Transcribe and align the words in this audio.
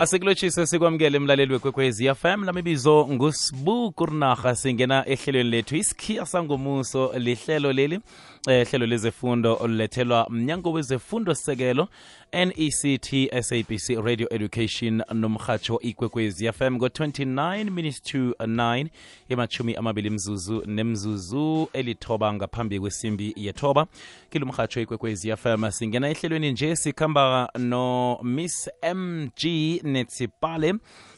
asikulotshise 0.00 0.66
sikwamukele 0.66 1.18
mlaleli 1.18 1.52
wekwekwezi 1.52 2.14
fm 2.14 2.44
lamibizo 2.44 3.08
ngusibu 3.10 3.92
kurinarha 3.92 4.54
singena 4.54 5.08
ehlelweni 5.08 5.50
lethu. 5.50 5.76
Isikhiya 5.76 6.26
sangomuso 6.26 7.12
lihlelo 7.18 7.72
leli 7.72 8.00
eh, 8.46 8.66
hlelo 8.68 8.86
lezefundo 8.86 9.56
olulethelwa 9.60 10.26
mnyango 10.30 10.72
wezefundo 10.72 11.34
sekelo 11.34 11.88
nect 12.32 13.14
sabc 13.42 13.88
radio 14.04 14.28
education 14.34 15.02
nomhatsho 15.14 15.78
ikwekwezi 15.80 16.52
fm 16.52 16.74
ngo-29 16.76 17.70
minutes 17.70 18.02
to 18.02 18.18
9 18.18 18.86
emachumi 19.28 19.74
amabili 19.74 20.10
mzuzu 20.10 20.62
nemzuzu 20.66 21.68
elithoba 21.72 22.32
ngaphambi 22.34 22.80
kwesimbi 22.80 23.32
yethoba. 23.36 23.86
Kilo 24.30 24.46
mhatsho 24.46 24.80
ikwekwezi 24.80 25.36
fm 25.36 25.70
singena 25.70 26.08
ehlelweni 26.08 26.52
nje 26.52 26.76
sikhamba 26.76 27.50
no 27.58 28.18
miss 28.22 28.70
mg 28.94 29.44
netsipale 29.82 30.74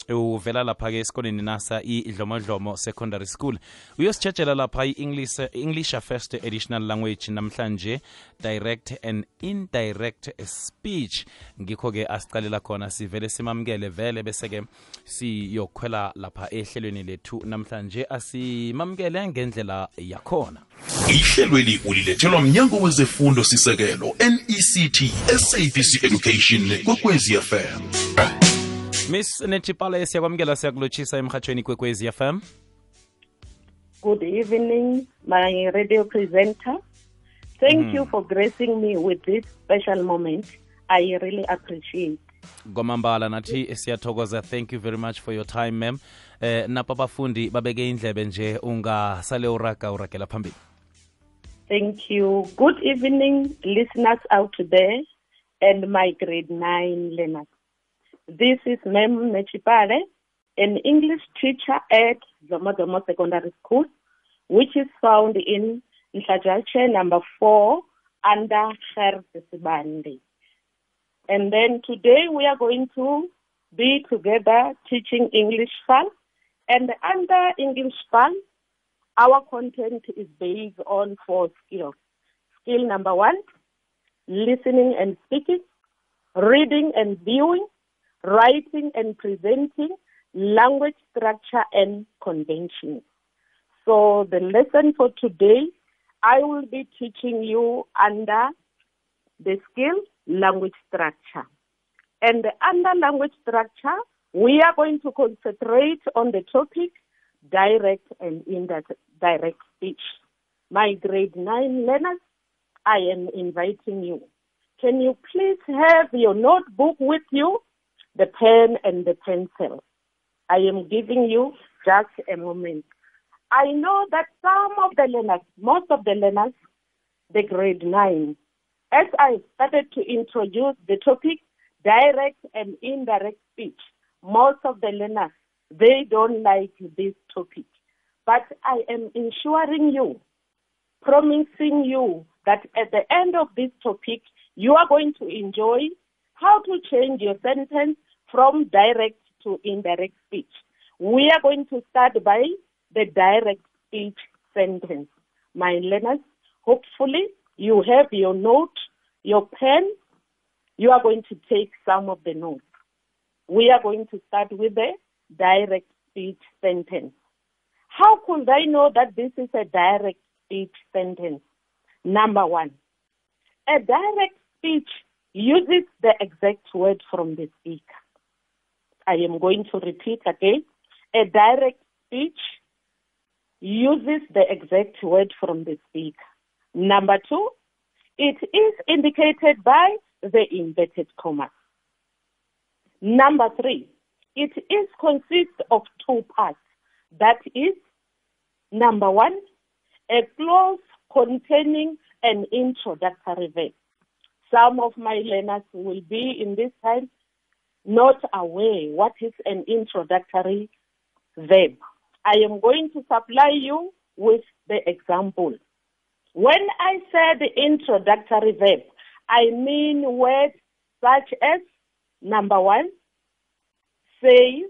uvela 0.09 0.63
lapha-ke 0.63 0.99
esikoleni 0.99 1.41
nasa 1.41 1.81
idlomodlomo 1.83 2.77
secondary 2.77 3.25
school. 3.25 3.57
Uyositshejela 3.97 4.55
lapha 4.55 4.85
i-english 4.85 5.39
english 5.53 5.95
first 6.01 6.33
additional 6.33 6.83
language 6.83 7.31
namhlanje 7.31 8.01
direct 8.41 8.93
and 9.03 9.25
indirect 9.41 10.29
speech. 10.45 11.25
Ngikho-ke 11.61 12.05
asicalela 12.05 12.59
khona 12.59 12.89
sivele 12.89 13.29
simamukele 13.29 13.89
vele 13.89 14.23
bese-ke 14.23 14.61
siyokhwela 15.05 16.11
lapha 16.15 16.47
ehlelweni 16.51 17.03
lethu 17.03 17.41
namhlanje. 17.45 18.05
Asimamukele 18.09 19.27
ngendlela 19.27 19.87
yakhona. 19.97 20.61
Ihlelweli 21.09 21.79
ulilethelwa 21.85 22.41
mnyango 22.41 22.77
wezefundo 22.77 23.43
sisekelo 23.43 24.15
nect 24.19 25.11
sabc 25.37 26.03
education 26.03 26.83
kwekwezi 26.83 27.37
fm 27.37 28.38
miss 29.09 29.41
netshipale 29.41 30.05
siyakwamukela 30.05 30.55
siyakulotshisa 30.55 31.17
emhatshweni 31.17 31.63
kwekwezi 31.63 32.11
fm 32.11 32.39
Good 34.01 34.23
evening, 34.23 35.07
my 35.27 35.71
radio 35.71 36.05
presenter. 36.05 36.77
Thank 37.59 37.85
mm. 37.87 37.95
you 37.95 38.05
for 38.05 38.27
gracing 38.27 38.79
me 38.81 38.95
with 38.97 39.21
this 39.23 39.45
special 39.65 40.03
moment. 40.03 40.45
I 40.87 41.17
really 41.21 41.43
appreciate. 41.47 42.17
kwamambala 42.73 43.29
nathi 43.29 43.75
siyathokoza 43.75 44.41
thank 44.41 44.73
you 44.73 44.79
very 44.79 44.97
much 44.97 45.21
for 45.21 45.33
your 45.33 45.45
time 45.45 45.71
ma'am 45.71 45.99
eh 46.41 46.69
napa 46.69 46.93
abafundi 46.93 47.49
babeke 47.49 47.89
indlebe 47.89 48.25
nje 48.25 48.57
ungasale 48.57 49.47
uraga 49.47 49.91
uragela 49.91 50.25
phambili 50.25 50.55
Thank 51.67 52.09
you. 52.09 52.47
Good 52.55 52.77
evening, 52.83 53.55
listeners 53.63 54.19
out 54.31 54.55
there 54.69 55.01
and 55.61 55.85
my 55.87 56.15
grade 56.19 56.49
9 56.49 57.15
learners. 57.15 57.47
This 58.37 58.59
is 58.63 58.77
Mem 58.85 59.31
Nechipale, 59.31 60.01
an 60.55 60.77
English 60.85 61.21
teacher 61.41 61.79
at 61.91 62.17
Dlomodlomo 62.47 63.03
Secondary 63.07 63.51
School, 63.57 63.85
which 64.47 64.75
is 64.75 64.85
found 65.01 65.35
in 65.35 65.81
Nhlazatshe 66.15 66.93
number 66.93 67.21
4 67.39 67.81
under 68.23 68.73
Gert 68.93 69.25
Sibande. 69.51 70.19
And 71.27 71.51
then 71.51 71.81
today 71.83 72.27
we 72.31 72.45
are 72.45 72.55
going 72.55 72.87
to 72.93 73.27
be 73.75 74.05
together 74.07 74.73
teaching 74.87 75.29
English 75.33 75.71
FAL. 75.87 76.11
And 76.67 76.91
under 77.03 77.49
English 77.57 77.95
FAL, 78.11 78.35
our 79.17 79.41
content 79.49 80.05
is 80.15 80.27
based 80.39 80.79
on 80.85 81.17
four 81.25 81.49
skills. 81.65 81.95
Skill 82.61 82.87
number 82.87 83.15
one, 83.15 83.41
listening 84.27 84.95
and 84.99 85.17
speaking, 85.25 85.61
reading 86.35 86.91
and 86.95 87.17
viewing, 87.25 87.65
writing 88.23 88.91
and 88.95 89.17
presenting, 89.17 89.95
language 90.33 90.95
structure 91.15 91.63
and 91.73 92.05
conventions. 92.21 93.01
So 93.85 94.27
the 94.29 94.39
lesson 94.39 94.93
for 94.95 95.09
today, 95.19 95.67
I 96.21 96.39
will 96.39 96.65
be 96.65 96.87
teaching 96.99 97.43
you 97.43 97.87
under 97.99 98.49
the 99.43 99.57
skill 99.71 100.01
language 100.27 100.73
structure. 100.87 101.47
And 102.21 102.45
under 102.61 102.99
language 102.99 103.31
structure, 103.41 103.97
we 104.33 104.61
are 104.61 104.75
going 104.75 104.99
to 105.01 105.11
concentrate 105.11 106.01
on 106.15 106.31
the 106.31 106.43
topic 106.51 106.91
direct 107.49 108.05
and 108.19 108.43
indirect 108.45 109.61
speech. 109.75 110.01
My 110.69 110.93
grade 110.93 111.35
9 111.35 111.85
learners, 111.85 112.19
I 112.85 112.97
am 113.11 113.29
inviting 113.33 114.03
you. 114.03 114.21
Can 114.81 115.01
you 115.01 115.17
please 115.31 115.57
have 115.67 116.09
your 116.13 116.33
notebook 116.33 116.97
with 116.99 117.23
you, 117.31 117.59
the 118.19 118.27
pen 118.27 118.77
and 118.83 119.05
the 119.05 119.15
pencil? 119.25 119.83
I 120.49 120.57
am 120.57 120.87
giving 120.87 121.23
you 121.29 121.53
just 121.85 122.09
a 122.31 122.37
moment. 122.37 122.85
I 123.51 123.71
know 123.71 124.05
that 124.11 124.25
some 124.41 124.73
of 124.83 124.95
the 124.95 125.07
learners, 125.07 125.41
most 125.59 125.89
of 125.89 126.03
the 126.05 126.11
learners, 126.11 126.53
the 127.33 127.43
grade 127.43 127.83
9, 127.83 128.35
as 128.91 129.07
I 129.17 129.37
started 129.55 129.91
to 129.93 130.01
introduce 130.01 130.75
the 130.87 130.97
topic 130.97 131.39
direct 131.83 132.37
and 132.53 132.75
indirect 132.81 133.37
speech, 133.53 133.79
most 134.23 134.59
of 134.65 134.81
the 134.81 134.89
learners, 134.89 135.31
they 135.71 136.05
don't 136.09 136.43
like 136.43 136.73
this 136.97 137.13
topic. 137.33 137.65
But 138.25 138.45
I 138.63 138.81
am 138.89 139.11
ensuring 139.15 139.91
you, 139.93 140.19
promising 141.01 141.85
you 141.85 142.25
that 142.45 142.67
at 142.75 142.91
the 142.91 143.01
end 143.11 143.35
of 143.35 143.47
this 143.55 143.71
topic, 143.81 144.21
you 144.55 144.73
are 144.73 144.87
going 144.87 145.13
to 145.19 145.27
enjoy 145.27 145.89
how 146.33 146.61
to 146.63 146.79
change 146.91 147.21
your 147.21 147.35
sentence 147.41 147.97
from 148.31 148.65
direct 148.65 149.19
to 149.43 149.59
indirect 149.63 150.13
speech. 150.27 150.51
We 150.99 151.31
are 151.33 151.41
going 151.41 151.65
to 151.67 151.83
start 151.89 152.21
by 152.23 152.43
the 152.93 153.05
direct 153.05 153.61
speech 153.87 154.17
sentence. 154.53 155.07
My 155.55 155.79
learners, 155.81 156.19
hopefully 156.61 157.27
you 157.57 157.83
have 157.87 158.07
your 158.11 158.33
note, 158.33 158.77
your 159.23 159.47
pen. 159.47 159.89
You 160.77 160.91
are 160.91 161.01
going 161.01 161.23
to 161.29 161.35
take 161.49 161.71
some 161.85 162.09
of 162.09 162.19
the 162.25 162.33
notes. 162.33 162.63
We 163.47 163.69
are 163.69 163.81
going 163.81 164.07
to 164.11 164.21
start 164.27 164.51
with 164.51 164.75
the 164.75 164.91
direct 165.37 165.87
speech 166.09 166.39
sentence. 166.61 167.13
How 167.87 168.19
could 168.25 168.47
I 168.49 168.65
know 168.65 168.91
that 168.93 169.15
this 169.15 169.31
is 169.37 169.49
a 169.53 169.65
direct 169.65 170.19
speech 170.45 170.73
sentence? 170.93 171.41
Number 172.05 172.45
one, 172.45 172.71
a 173.67 173.79
direct 173.79 174.35
speech 174.57 174.89
uses 175.33 175.83
the 176.01 176.13
exact 176.19 176.67
word 176.73 177.03
from 177.11 177.35
the 177.35 177.49
speaker. 177.59 177.99
I 179.09 179.15
am 179.15 179.39
going 179.39 179.65
to 179.71 179.79
repeat 179.79 180.21
again. 180.27 180.63
A 181.15 181.25
direct 181.25 181.81
speech 182.05 182.37
uses 183.59 184.21
the 184.31 184.43
exact 184.47 185.01
word 185.01 185.33
from 185.39 185.63
the 185.63 185.79
speaker. 185.89 186.29
Number 186.75 187.17
two, 187.27 187.49
it 188.19 188.37
is 188.53 188.73
indicated 188.87 189.63
by 189.63 189.95
the 190.21 190.45
inverted 190.51 191.07
comma. 191.19 191.49
Number 193.01 193.49
three, 193.59 193.89
it 194.35 194.51
is 194.55 194.87
consists 194.99 195.59
of 195.71 195.81
two 196.05 196.23
parts. 196.35 196.59
That 197.19 197.39
is, 197.55 197.73
number 198.71 199.09
one, 199.09 199.35
a 200.11 200.21
clause 200.37 200.85
containing 201.11 201.97
an 202.21 202.45
introductory 202.51 203.51
verb. 203.55 203.71
Some 204.51 204.79
of 204.79 204.95
my 204.97 205.21
learners 205.25 205.63
will 205.73 206.01
be 206.01 206.39
in 206.39 206.55
this 206.55 206.71
time 206.83 207.09
not 207.89 208.21
aware 208.33 208.87
what 208.91 209.13
is 209.19 209.33
an 209.45 209.65
introductory 209.67 210.69
verb. 211.35 211.75
I 212.23 212.35
am 212.45 212.59
going 212.59 212.89
to 212.93 213.01
supply 213.01 213.49
you 213.53 213.91
with 214.15 214.41
the 214.67 214.77
example. 214.87 215.55
When 216.33 216.67
I 216.79 216.99
said 217.11 217.41
introductory 217.57 218.51
verb, 218.51 218.81
I 219.27 219.49
mean 219.51 220.03
words 220.17 220.53
such 221.01 221.33
as 221.41 221.61
number 222.21 222.59
one, 222.59 222.89
says, 224.21 224.69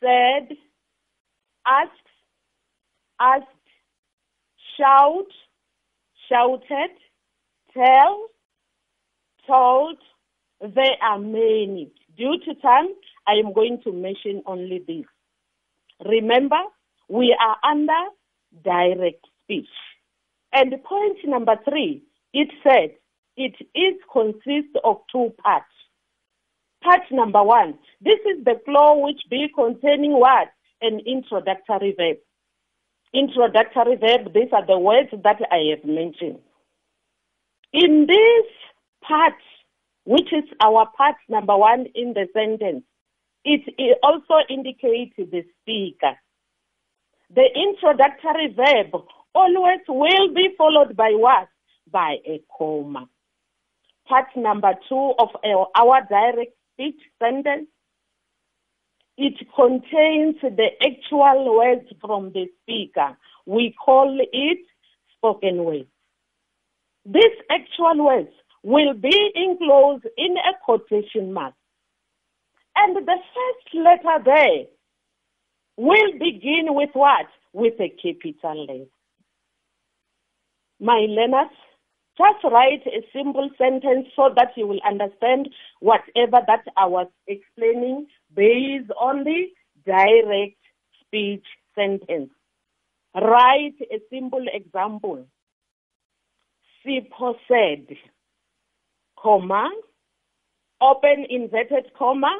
said, 0.00 0.56
asked, 1.66 1.90
asked, 3.20 3.46
shout, 4.78 5.26
shouted, 6.28 6.94
tell, 7.74 8.26
told. 9.46 9.98
There 10.60 10.96
are 11.02 11.18
many. 11.18 11.92
Due 12.16 12.38
to 12.44 12.54
time, 12.60 12.88
I 13.26 13.34
am 13.34 13.52
going 13.52 13.80
to 13.84 13.92
mention 13.92 14.42
only 14.46 14.82
this. 14.86 15.04
Remember, 16.04 16.60
we 17.08 17.36
are 17.38 17.56
under 17.68 17.92
direct 18.64 19.24
speech. 19.44 19.68
And 20.52 20.72
point 20.82 21.18
number 21.24 21.56
three, 21.68 22.02
it 22.32 22.48
said 22.62 22.96
it 23.36 23.54
is 23.74 23.94
consists 24.12 24.74
of 24.84 24.96
two 25.12 25.32
parts. 25.42 25.66
Part 26.82 27.02
number 27.10 27.42
one, 27.42 27.78
this 28.00 28.18
is 28.26 28.44
the 28.44 28.60
clause 28.64 28.98
which 29.02 29.20
be 29.30 29.48
containing 29.54 30.12
what? 30.12 30.48
An 30.80 31.00
introductory 31.06 31.94
verb. 31.96 32.18
Introductory 33.12 33.96
verb, 33.96 34.32
these 34.34 34.52
are 34.52 34.66
the 34.66 34.78
words 34.78 35.08
that 35.12 35.40
I 35.50 35.74
have 35.76 35.84
mentioned. 35.84 36.38
In 37.72 38.06
this 38.06 38.46
part, 39.02 39.34
which 40.08 40.32
is 40.32 40.44
our 40.62 40.88
part 40.96 41.16
number 41.28 41.54
one 41.54 41.84
in 41.94 42.14
the 42.14 42.26
sentence, 42.32 42.82
it, 43.44 43.60
it 43.76 43.98
also 44.02 44.36
indicates 44.48 45.12
the 45.18 45.44
speaker. 45.60 46.16
The 47.34 47.44
introductory 47.54 48.54
verb 48.56 49.02
always 49.34 49.80
will 49.86 50.32
be 50.34 50.48
followed 50.56 50.96
by 50.96 51.10
what? 51.12 51.48
By 51.92 52.16
a 52.26 52.40
comma. 52.56 53.06
Part 54.08 54.28
number 54.34 54.72
two 54.88 55.12
of 55.18 55.28
our, 55.44 56.00
direct 56.08 56.52
speech 56.72 57.00
sentence. 57.18 57.68
It 59.18 59.34
contains 59.54 60.36
the 60.40 60.68
actual 60.80 61.54
words 61.54 61.86
from 62.00 62.32
the 62.32 62.46
speaker. 62.62 63.14
We 63.44 63.74
call 63.84 64.18
it 64.32 64.58
spoken 65.18 65.64
words. 65.64 65.90
These 67.04 67.36
actual 67.50 68.06
words 68.06 68.30
will 68.62 68.94
be 68.94 69.30
enclosed 69.34 70.06
in 70.16 70.36
a 70.36 70.52
quotation 70.64 71.32
mark. 71.32 71.54
And 72.76 72.96
the 72.96 73.02
first 73.06 73.74
letter 73.74 74.24
there 74.24 74.64
will 75.76 76.12
begin 76.12 76.74
with 76.74 76.90
what? 76.92 77.26
With 77.52 77.74
a 77.80 77.88
capital 77.88 78.66
letter. 78.66 78.84
My 80.80 81.06
learners, 81.08 81.50
just 82.16 82.44
write 82.44 82.86
a 82.86 83.06
simple 83.12 83.48
sentence 83.56 84.08
so 84.14 84.30
that 84.36 84.52
you 84.56 84.66
will 84.66 84.80
understand 84.86 85.48
whatever 85.80 86.40
that 86.46 86.64
I 86.76 86.86
was 86.86 87.06
explaining 87.26 88.06
based 88.34 88.90
on 89.00 89.24
the 89.24 89.46
direct 89.86 90.58
speech 91.00 91.44
sentence. 91.74 92.30
Write 93.14 93.76
a 93.90 93.98
simple 94.10 94.44
example. 94.52 95.26
Sipho 96.84 97.34
said, 97.48 97.86
comma, 99.22 99.70
open 100.80 101.26
inverted 101.28 101.92
comma, 101.98 102.30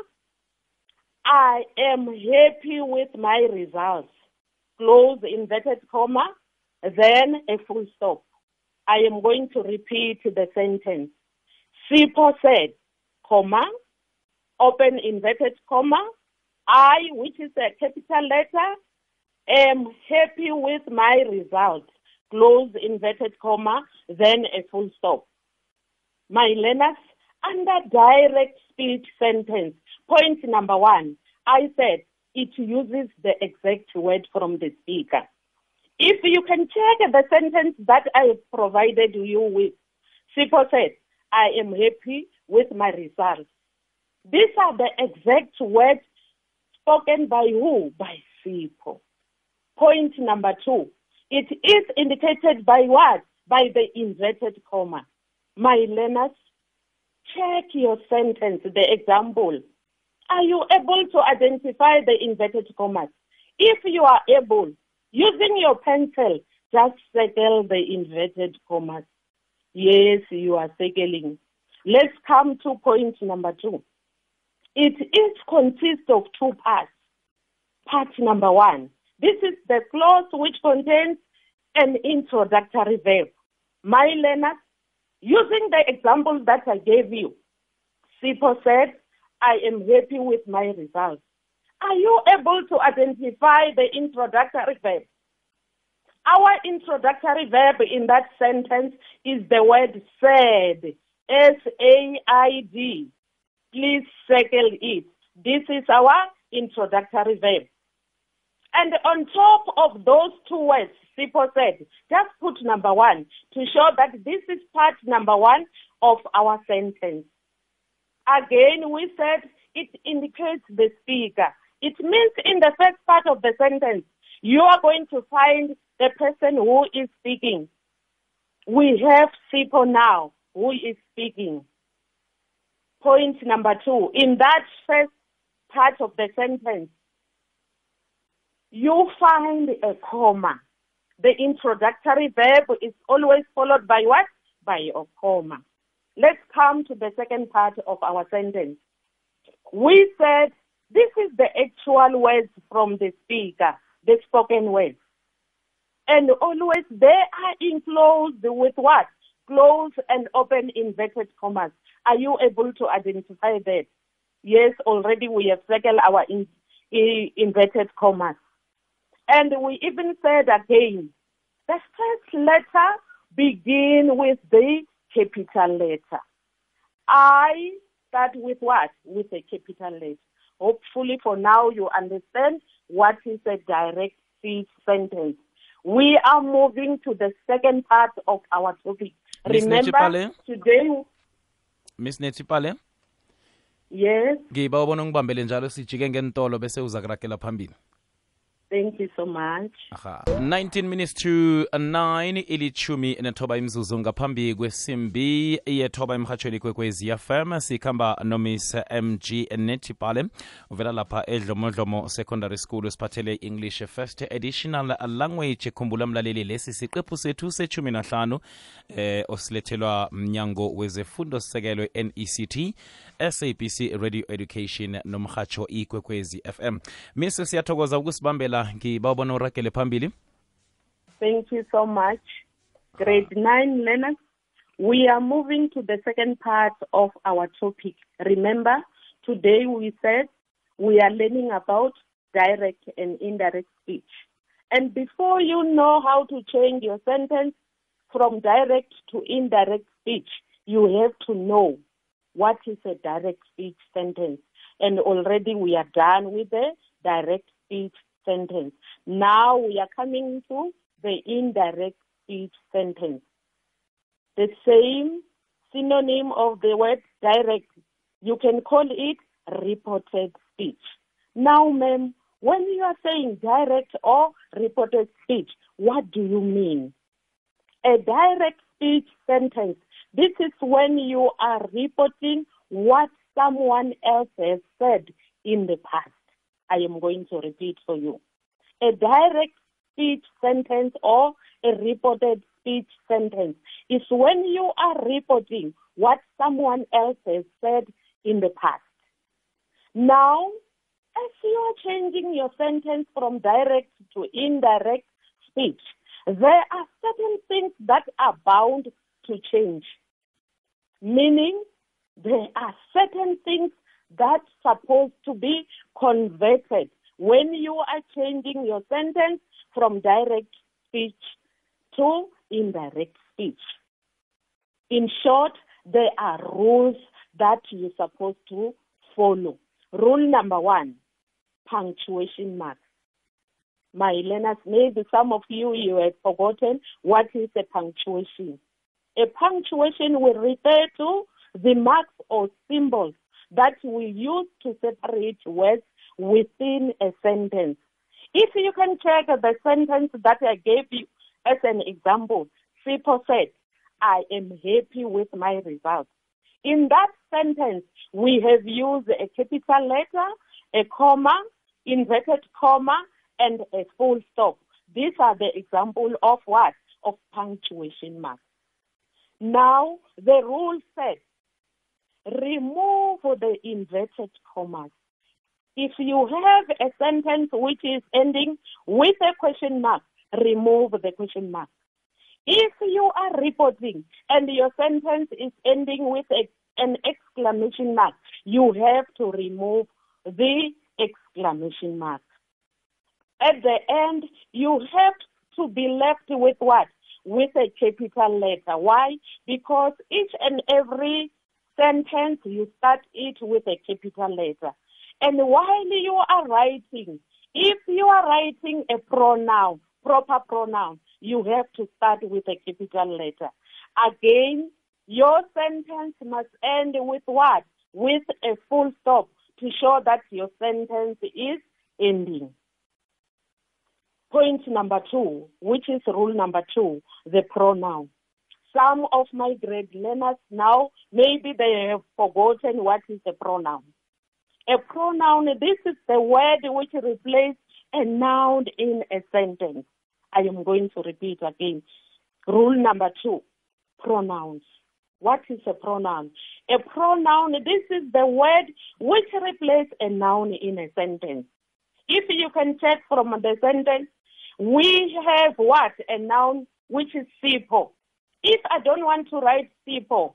I 1.25 1.65
am 1.79 2.07
happy 2.07 2.81
with 2.81 3.09
my 3.19 3.47
results. 3.53 4.13
Close 4.79 5.19
inverted 5.23 5.81
comma, 5.91 6.27
then 6.83 7.43
a 7.49 7.59
full 7.67 7.85
stop. 7.97 8.23
I 8.87 8.99
am 9.11 9.21
going 9.21 9.49
to 9.53 9.61
repeat 9.61 10.23
the 10.25 10.47
sentence. 10.55 11.11
Sipho 11.91 12.33
said, 12.41 12.71
comma, 13.27 13.65
open 14.61 14.99
inverted 15.03 15.59
comma, 15.69 16.09
I, 16.67 16.97
which 17.11 17.39
is 17.41 17.51
a 17.59 17.75
capital 17.79 18.29
letter, 18.29 18.75
am 19.49 19.87
happy 20.09 20.51
with 20.51 20.83
my 20.91 21.25
results. 21.31 21.91
Close 22.31 22.71
inverted 22.83 23.39
comma, 23.41 23.83
then 24.09 24.45
a 24.47 24.63
full 24.71 24.91
stop. 24.99 25.27
My 26.31 26.53
learners, 26.57 26.97
under 27.43 27.89
direct 27.91 28.59
speech 28.71 29.07
sentence, 29.19 29.75
point 30.09 30.41
number 30.45 30.77
one, 30.77 31.17
I 31.47 31.71
said 31.77 32.01
it 32.35 32.51
uses 32.57 33.09
the 33.23 33.33
exact 33.41 33.95
word 33.95 34.29
from 34.33 34.59
the 34.59 34.75
speaker. 34.83 35.23
If 35.99 36.21
you 36.23 36.43
can 36.43 36.69
check 36.69 37.13
the 37.13 37.25
sentence 37.31 37.75
that 37.87 38.05
I 38.15 38.35
provided 38.55 39.15
you 39.15 39.41
with, 39.41 39.73
Sipho 40.37 40.71
said, 40.71 40.93
I 41.33 41.49
am 41.59 41.73
happy 41.73 42.29
with 42.47 42.75
my 42.75 42.91
results. 42.91 43.51
These 44.31 44.55
are 44.59 44.77
the 44.77 44.91
exact 44.99 45.61
words 45.61 46.01
spoken 46.81 47.27
by 47.27 47.47
who? 47.51 47.93
By 47.99 48.19
Sipho. 48.45 49.01
Point 49.79 50.15
number 50.19 50.53
two, 50.65 50.91
it 51.31 51.47
is 51.65 51.85
indicated 51.97 52.67
by 52.67 52.83
what? 52.83 53.23
By 53.49 53.71
the 53.75 53.87
inverted 53.99 54.63
comma. 54.71 55.07
My 55.59 55.87
learners, 55.89 56.31
check 57.35 57.65
your 57.73 57.99
sentence, 58.09 58.61
the 58.63 58.93
example. 58.93 59.59
Are 60.31 60.43
you 60.43 60.63
able 60.71 61.05
to 61.11 61.19
identify 61.21 62.01
the 62.07 62.17
inverted 62.21 62.69
commas? 62.77 63.09
If 63.59 63.81
you 63.85 64.05
are 64.05 64.21
able, 64.29 64.71
using 65.11 65.57
your 65.57 65.75
pencil, 65.75 66.39
just 66.73 66.95
circle 67.13 67.67
the 67.69 67.75
inverted 67.93 68.57
commas. 68.69 69.03
Yes, 69.75 70.21
you 70.31 70.55
are 70.55 70.71
circling. 70.79 71.39
Let's 71.85 72.15
come 72.25 72.59
to 72.63 72.77
point 72.77 73.21
number 73.21 73.53
two. 73.61 73.83
It 74.77 74.95
is 74.95 75.37
consists 75.49 76.09
of 76.09 76.27
two 76.39 76.53
parts. 76.63 76.93
Part 77.89 78.17
number 78.21 78.53
one. 78.53 78.91
This 79.21 79.35
is 79.43 79.55
the 79.67 79.81
clause 79.91 80.27
which 80.33 80.55
contains 80.63 81.19
an 81.75 81.97
introductory 82.05 83.01
verb. 83.05 83.31
My 83.83 84.15
learners, 84.17 84.59
using 85.21 85.69
the 85.71 85.85
example 85.87 86.43
that 86.47 86.63
I 86.67 86.79
gave 86.79 87.13
you, 87.13 87.35
Sipo 88.23 88.63
said, 88.65 88.95
I 89.41 89.59
am 89.67 89.81
happy 89.81 90.19
with 90.19 90.41
my 90.47 90.75
results. 90.77 91.23
Are 91.81 91.95
you 91.95 92.21
able 92.29 92.63
to 92.69 92.81
identify 92.81 93.71
the 93.77 93.87
introductory 93.95 94.79
verb? 94.83 95.03
Our 96.27 96.59
introductory 96.65 97.49
verb 97.49 97.77
in 97.81 98.07
that 98.09 98.31
sentence 98.39 98.95
is 99.25 99.49
the 99.49 99.63
word 99.63 100.03
said. 100.21 100.95
S-A-I-D. 101.29 103.09
Please 103.73 104.05
circle 104.27 104.71
it. 104.81 105.05
This 105.37 105.63
is 105.69 105.85
our 105.89 106.13
introductory 106.53 107.39
verb. 107.39 107.69
And 108.75 108.93
on 109.05 109.27
top 109.27 109.65
of 109.77 110.05
those 110.05 110.31
two 110.49 110.61
words, 110.61 110.91
Sipho 111.19 111.49
said, 111.55 111.87
just 112.11 112.31
put 112.41 112.63
number 112.63 112.93
one 112.93 113.27
to 113.55 113.65
show 113.67 113.89
that 113.97 114.13
this 114.25 114.43
is 114.49 114.61
part 114.73 114.95
number 115.05 115.37
one 115.37 115.65
of 116.03 116.19
our 116.35 116.61
sentence. 116.67 117.25
Again, 118.29 118.91
we 118.93 119.11
said 119.17 119.49
it 119.75 119.89
indicates 120.05 120.63
the 120.69 120.91
speaker. 121.03 121.49
It 121.81 121.95
means 122.01 122.33
in 122.45 122.61
the 122.61 122.73
first 122.79 122.99
part 123.07 123.27
of 123.27 123.43
the 123.43 123.55
sentence, 123.59 124.05
you 124.43 124.61
are 124.61 124.81
going 124.81 125.07
to 125.11 125.23
find 125.31 125.75
the 125.99 126.11
person 126.17 126.57
who 126.57 126.85
is 126.95 127.09
speaking. 127.21 127.69
We 128.67 129.03
have 129.09 129.31
Sipho 129.53 129.91
now 129.91 130.33
who 130.55 130.73
is 130.73 130.97
speaking. 131.13 131.65
Point 133.03 133.39
number 133.47 133.75
two, 133.85 134.11
in 134.15 134.39
that 134.39 134.65
first 134.87 135.13
part 135.73 135.95
of 136.01 136.13
the 136.17 136.29
sentence, 136.37 136.91
you 138.71 139.11
find 139.19 139.71
a 139.83 139.95
comma. 140.09 140.61
The 141.21 141.31
introductory 141.31 142.29
verb 142.29 142.65
is 142.81 142.93
always 143.09 143.45
followed 143.55 143.87
by 143.87 144.03
what? 144.05 144.27
By 144.65 144.91
a 144.95 145.03
comma. 145.21 145.63
Let's 146.17 146.39
come 146.53 146.85
to 146.85 146.95
the 146.95 147.13
second 147.17 147.51
part 147.51 147.75
of 147.87 147.99
our 148.03 148.27
sentence. 148.31 148.77
We 149.73 150.13
said 150.19 150.53
this 150.91 151.11
is 151.25 151.31
the 151.37 151.49
actual 151.57 152.21
words 152.21 152.49
from 152.71 152.97
the 152.97 153.13
speaker, 153.25 153.75
the 154.07 154.19
spoken 154.27 154.73
words. 154.73 154.97
And 156.07 156.31
always 156.31 156.85
they 156.91 157.07
are 157.07 157.55
enclosed 157.61 158.43
with 158.43 158.73
what? 158.77 159.07
Close 159.47 159.93
and 160.09 160.29
open 160.35 160.71
inverted 160.75 161.29
commas. 161.41 161.73
Are 162.07 162.17
you 162.17 162.39
able 162.43 162.73
to 162.75 162.89
identify 162.89 163.59
that? 163.67 163.87
Yes, 164.43 164.73
already 164.87 165.29
we 165.29 165.49
have 165.49 165.61
circled 165.69 166.01
our 166.07 166.25
in, 166.29 166.47
in, 166.91 167.31
inverted 167.37 167.95
commas. 167.97 168.37
And 169.29 169.53
we 169.61 169.79
even 169.83 170.17
said 170.23 170.49
again, 170.49 171.11
the 171.67 171.79
first 171.97 172.35
letter 172.35 172.91
begin 173.37 174.17
with 174.17 174.39
the 174.51 174.83
capital 175.15 175.79
letter. 175.79 176.23
I 177.07 177.73
start 178.09 178.33
with 178.35 178.59
what? 178.61 178.91
With 179.05 179.27
a 179.33 179.45
capital 179.51 179.93
letter. 179.93 180.15
Hopefully 180.61 181.21
for 181.23 181.37
now 181.37 181.69
you 181.69 181.89
understand 181.97 182.63
what 182.89 183.19
is 183.27 183.39
a 183.47 183.59
direct 183.59 184.15
speech 184.39 184.69
sentence. 184.85 185.37
We 185.85 186.19
are 186.25 186.43
moving 186.43 186.99
to 187.05 187.15
the 187.15 187.33
second 187.47 187.87
part 187.87 188.11
of 188.27 188.41
our 188.51 188.77
topic. 188.85 189.13
Remember, 189.47 190.33
today, 190.47 191.05
miss 191.99 192.21
netipale 192.21 192.75
yes, 193.91 194.39
ngiba 194.53 194.83
ubona 194.83 195.03
ungibambele 195.03 195.45
njalo 195.45 195.69
sijike 195.69 196.11
ngentolo 196.11 196.59
bese 196.59 196.81
uza 196.81 197.01
kurakela 197.01 197.37
phambili 197.37 197.75
thank 198.71 199.01
you 199.01 199.09
so 199.17 199.27
much. 199.27 199.73
Aha. 199.93 200.23
19 200.41 200.89
minutes 200.89 201.15
to 201.15 201.65
9 201.73 202.45
ilithumi 202.47 203.15
nethoba 203.23 203.57
imzuzu 203.57 203.99
ngaphambi 203.99 204.55
kwesimbi 204.55 205.61
yethoba 205.67 206.15
emhatshweni 206.15 206.59
kwekwezi 206.59 207.17
fm 207.19 207.61
sikhamba 207.61 208.17
nomiss 208.25 208.77
mg 209.03 209.31
netipale 209.57 210.25
uvela 210.71 210.93
lapha 210.93 211.25
edlomodlomo 211.27 212.09
secondary 212.09 212.59
school 212.59 212.91
siphathele 212.91 213.35
english 213.35 213.83
first 213.85 214.23
additional 214.33 214.97
language 215.09 215.71
khumbula 215.71 216.07
mlaleli 216.07 216.45
lesi 216.45 216.73
siqephu 216.73 217.17
sethu 217.17 217.51
sechumi 217.53 217.91
nahlanu 217.91 218.39
eh, 218.97 219.25
osilethelwa 219.29 220.09
mnyango 220.13 220.71
wezefundo 220.75 221.41
sisekelo 221.41 221.89
nect 221.95 222.59
sabc 223.31 223.97
radio 224.01 224.25
education 224.29 225.01
nomhatsho 225.05 225.67
ikwekwezi 225.67 226.43
fm 226.53 226.79
miss 227.17 227.37
siyathokoza 227.51 227.99
ukusibambela 227.99 228.73
ngibabona 228.77 229.35
uragele 229.35 229.71
phambili 229.71 230.11
Thank 231.21 231.53
you 231.53 231.65
so 231.71 231.85
much. 231.87 232.21
Grade 232.97 233.35
9 233.35 233.83
learners, 233.85 234.17
We 234.79 235.09
are 235.09 235.21
moving 235.21 235.71
to 235.71 235.83
the 235.83 235.99
second 236.05 236.39
part 236.39 236.75
of 236.93 237.11
our 237.25 237.49
topic. 237.59 237.97
Remember, 238.25 238.77
today 239.25 239.67
we 239.67 239.93
said 240.01 240.29
we 240.79 241.01
are 241.01 241.11
learning 241.11 241.51
about 241.51 241.95
direct 242.33 242.85
and 242.97 243.21
indirect 243.21 243.67
speech. 243.83 244.09
And 244.71 244.95
before 244.95 245.41
you 245.41 245.65
know 245.65 246.01
how 246.01 246.27
to 246.27 246.43
change 246.53 246.85
your 246.85 247.01
sentence 247.05 247.55
from 248.13 248.39
direct 248.39 248.95
to 249.11 249.23
indirect 249.27 249.85
speech, 250.01 250.29
you 250.65 251.03
have 251.03 251.19
to 251.27 251.35
know 251.35 251.79
what 252.35 252.57
is 252.67 252.79
a 252.85 252.95
direct 252.95 253.41
speech 253.53 253.77
sentence. 253.95 254.41
And 254.81 254.99
already 255.01 255.55
we 255.55 255.77
are 255.77 255.89
done 255.95 256.33
with 256.33 256.51
the 256.51 256.71
direct 257.03 257.49
speech 257.65 257.95
sentence. 258.25 258.73
Now 259.07 259.57
we 259.59 259.79
are 259.81 259.89
coming 259.97 260.43
to 260.49 260.73
the 261.03 261.19
indirect 261.27 261.97
speech 262.25 262.53
sentence. 262.73 263.23
The 264.37 264.49
same 264.67 265.23
synonym 265.73 266.33
of 266.33 266.61
the 266.61 266.77
word 266.77 267.03
direct, 267.23 267.67
you 268.23 268.37
can 268.41 268.61
call 268.61 268.87
it 268.91 269.17
reported 269.63 270.35
speech. 270.53 270.81
Now, 271.35 271.71
ma'am, 271.71 272.15
when 272.41 272.63
you 272.63 272.83
are 272.83 272.95
saying 273.05 273.39
direct 273.43 273.93
or 274.03 274.31
reported 274.57 275.09
speech, 275.25 275.51
what 275.77 276.11
do 276.11 276.21
you 276.21 276.41
mean? 276.41 276.93
A 277.85 277.99
direct 277.99 278.61
speech 278.77 279.07
sentence, 279.27 279.77
this 280.19 280.33
is 280.41 280.53
when 280.61 280.99
you 280.99 281.31
are 281.39 281.65
reporting 281.73 282.45
what 282.71 283.09
someone 283.37 283.93
else 284.05 284.29
has 284.37 284.59
said 284.81 285.15
in 285.45 285.69
the 285.69 285.77
past. 285.77 286.11
I 286.69 286.79
am 286.79 286.99
going 286.99 287.27
to 287.31 287.37
repeat 287.37 287.79
for 287.87 287.97
you. 287.97 288.21
A 288.83 288.91
direct 288.91 289.55
speech 289.93 290.25
sentence 290.41 290.93
or 291.05 291.35
a 291.65 291.69
reported 291.81 292.43
speech 292.59 292.89
sentence 293.07 293.55
is 293.89 294.03
when 294.11 294.45
you 294.45 294.73
are 294.77 295.07
reporting 295.07 295.73
what 295.95 296.19
someone 296.37 296.85
else 296.93 297.19
has 297.25 297.45
said 297.61 297.85
in 298.25 298.41
the 298.41 298.51
past. 298.61 298.83
Now, 299.95 300.49
as 301.17 301.31
you 301.45 301.51
are 301.51 301.93
changing 301.93 302.35
your 302.35 302.51
sentence 302.59 303.07
from 303.15 303.39
direct 303.39 303.93
to 304.15 304.27
indirect 304.35 305.07
speech, 305.49 305.81
there 306.27 306.65
are 306.73 306.87
certain 307.03 307.39
things 307.47 307.73
that 307.87 308.03
are 308.19 308.37
bound 308.45 308.89
to 309.27 309.37
change. 309.53 309.85
Meaning, 311.01 311.63
there 312.23 312.49
are 312.57 312.75
certain 312.93 313.39
things 313.45 313.71
that's 314.19 314.45
supposed 314.63 315.13
to 315.25 315.35
be 315.35 315.67
converted 315.99 316.91
when 317.19 317.55
you 317.55 317.75
are 317.77 318.01
changing 318.15 318.65
your 318.67 318.83
sentence 318.89 319.41
from 319.75 320.01
direct 320.01 320.55
speech 320.87 321.15
to 321.97 322.27
indirect 322.51 323.17
speech. 323.33 323.61
In 324.91 325.09
short, 325.23 325.53
there 325.85 326.11
are 326.19 326.41
rules 326.53 326.97
that 327.39 327.61
you're 327.71 327.91
supposed 327.97 328.39
to 328.49 328.75
follow. 329.15 329.59
Rule 329.93 330.31
number 330.31 330.61
one, 330.61 330.97
punctuation 331.67 332.59
marks. 332.59 332.81
My 333.95 334.13
learners, 334.25 334.59
maybe 334.67 335.05
some 335.11 335.33
of 335.33 335.43
you, 335.49 335.75
you 335.75 335.97
have 335.97 336.15
forgotten 336.23 336.81
what 337.03 337.27
is 337.35 337.49
a 337.57 337.63
punctuation. 337.65 338.59
A 339.19 339.27
punctuation 339.27 340.21
will 340.21 340.35
refer 340.35 340.87
to 340.99 341.25
the 341.61 341.75
marks 341.75 342.15
or 342.29 342.49
symbols 342.71 343.15
that 343.51 343.75
we 343.83 344.07
use 344.07 344.47
to 344.63 344.77
separate 344.81 345.39
words 345.45 345.83
within 346.19 346.93
a 347.01 347.13
sentence. 347.21 347.79
If 348.33 348.51
you 348.55 348.73
can 348.73 348.97
check 349.03 349.27
the 349.27 349.55
sentence 349.65 350.13
that 350.23 350.39
I 350.43 350.55
gave 350.55 350.85
you 350.91 351.07
as 351.45 351.57
an 351.65 351.83
example, 351.85 352.47
Sipho 352.87 353.21
said, 353.27 353.49
I 354.01 354.23
am 354.31 354.51
happy 354.51 355.05
with 355.05 355.29
my 355.35 355.63
results. 355.65 356.11
In 356.63 356.89
that 356.91 357.09
sentence, 357.35 357.85
we 358.13 358.45
have 358.49 358.67
used 358.67 359.09
a 359.09 359.29
capital 359.35 359.89
letter, 359.89 360.29
a 360.75 360.85
comma, 360.97 361.43
inverted 361.87 362.45
comma, 362.59 363.03
and 363.41 363.63
a 363.73 363.85
full 363.97 364.21
stop. 364.33 364.59
These 364.95 365.15
are 365.19 365.37
the 365.37 365.51
example 365.57 366.13
of 366.23 366.39
what? 366.47 366.75
Of 367.03 367.15
punctuation 367.33 368.21
marks. 368.21 368.43
Now, 369.41 369.99
the 370.17 370.41
rule 370.45 370.81
says 370.95 371.19
remove 372.27 373.21
the 373.23 373.57
inverted 373.65 374.31
commas. 374.55 374.91
If 375.77 375.93
you 375.99 376.27
have 376.27 376.65
a 376.81 376.93
sentence 376.99 377.51
which 377.53 377.81
is 377.85 378.03
ending 378.13 378.59
with 378.87 379.15
a 379.23 379.35
question 379.39 379.81
mark, 379.81 380.03
remove 380.37 380.91
the 380.91 381.13
question 381.17 381.51
mark. 381.51 381.69
If 382.47 382.73
you 382.81 383.11
are 383.15 383.41
reporting 383.41 384.05
and 384.29 384.49
your 384.51 384.71
sentence 384.77 385.29
is 385.39 385.53
ending 385.65 386.11
with 386.11 386.27
a, 386.33 386.49
an 386.79 386.97
exclamation 387.07 387.95
mark, 387.95 388.15
you 388.45 388.73
have 388.73 389.05
to 389.19 389.31
remove 389.31 389.87
the 390.25 390.71
exclamation 390.99 391.99
mark. 391.99 392.23
At 393.41 393.63
the 393.63 393.79
end, 393.89 394.25
you 394.53 394.81
have 394.93 395.15
to 395.57 395.69
be 395.69 395.89
left 395.89 396.29
with 396.29 396.57
what? 396.59 396.89
With 397.25 397.51
a 397.57 397.73
capital 397.79 398.39
letter. 398.39 398.79
Why? 398.79 399.17
Because 399.47 399.93
each 400.11 400.33
and 400.41 400.63
every 400.69 401.31
sentence, 401.77 402.41
you 402.45 402.71
start 402.79 403.01
it 403.15 403.37
with 403.41 403.65
a 403.67 403.81
capital 403.87 404.35
letter. 404.35 404.75
And 405.21 405.39
while 405.39 405.87
you 405.87 406.21
are 406.29 406.47
writing, 406.47 407.21
if 407.55 407.79
you 407.87 408.07
are 408.07 408.27
writing 408.27 408.85
a 408.91 408.99
pronoun, 408.99 409.81
proper 410.05 410.39
pronoun, 410.49 411.01
you 411.21 411.43
have 411.45 411.67
to 411.77 411.89
start 411.97 412.21
with 412.23 412.45
a 412.49 412.61
capital 412.67 413.17
letter. 413.17 413.51
Again, 414.07 414.71
your 415.07 415.41
sentence 415.55 416.15
must 416.25 416.49
end 416.63 416.95
with 416.99 417.23
what? 417.27 417.65
With 417.93 418.23
a 418.45 418.57
full 418.69 418.93
stop 419.01 419.29
to 419.61 419.71
show 419.81 420.01
that 420.05 420.21
your 420.31 420.51
sentence 420.59 421.19
is 421.23 421.59
ending. 422.01 422.51
Point 424.31 424.69
number 424.69 425.01
two, 425.11 425.49
which 425.61 425.89
is 425.89 426.03
rule 426.07 426.35
number 426.35 426.63
two, 426.75 427.03
the 427.25 427.43
pronoun. 427.49 428.11
Some 428.77 429.07
of 429.11 429.27
my 429.33 429.55
grade 429.55 429.89
learners 429.95 430.37
now, 430.51 430.91
maybe 431.11 431.55
they 431.57 431.87
have 431.91 432.03
forgotten 432.15 432.85
what 432.85 433.01
is 433.09 433.21
a 433.27 433.33
pronoun. 433.33 433.85
A 434.69 434.77
pronoun, 434.77 435.47
this 435.59 435.79
is 435.87 435.97
the 436.07 436.21
word 436.21 436.59
which 436.65 436.91
replaces 436.93 437.57
a 437.95 438.05
noun 438.05 438.67
in 438.77 439.03
a 439.11 439.23
sentence. 439.33 439.87
I 440.31 440.41
am 440.41 440.63
going 440.63 440.91
to 440.95 441.03
repeat 441.03 441.39
again. 441.41 441.83
Rule 442.47 442.77
number 442.77 443.09
two, 443.23 443.43
pronouns. 443.99 444.63
What 445.21 445.41
is 445.49 445.61
a 445.67 445.73
pronoun? 445.73 446.31
A 446.69 446.79
pronoun, 446.79 447.53
this 447.53 447.83
is 447.91 448.13
the 448.13 448.27
word 448.27 448.67
which 449.01 449.29
replaces 449.33 449.93
a 450.01 450.11
noun 450.11 450.53
in 450.53 450.79
a 450.79 450.91
sentence. 450.95 451.47
If 452.09 452.25
you 452.29 452.51
can 452.51 452.79
check 452.79 453.03
from 453.09 453.31
the 453.43 453.57
sentence, 453.61 454.09
we 454.59 455.17
have 455.27 455.55
what? 455.57 455.93
A 456.09 456.19
noun 456.19 456.67
which 456.89 457.15
is 457.15 457.27
Sipho. 457.43 457.91
If 458.43 458.61
I 458.71 458.81
don't 458.81 459.05
want 459.05 459.31
to 459.31 459.39
write 459.39 459.71
Sipho, 459.87 460.35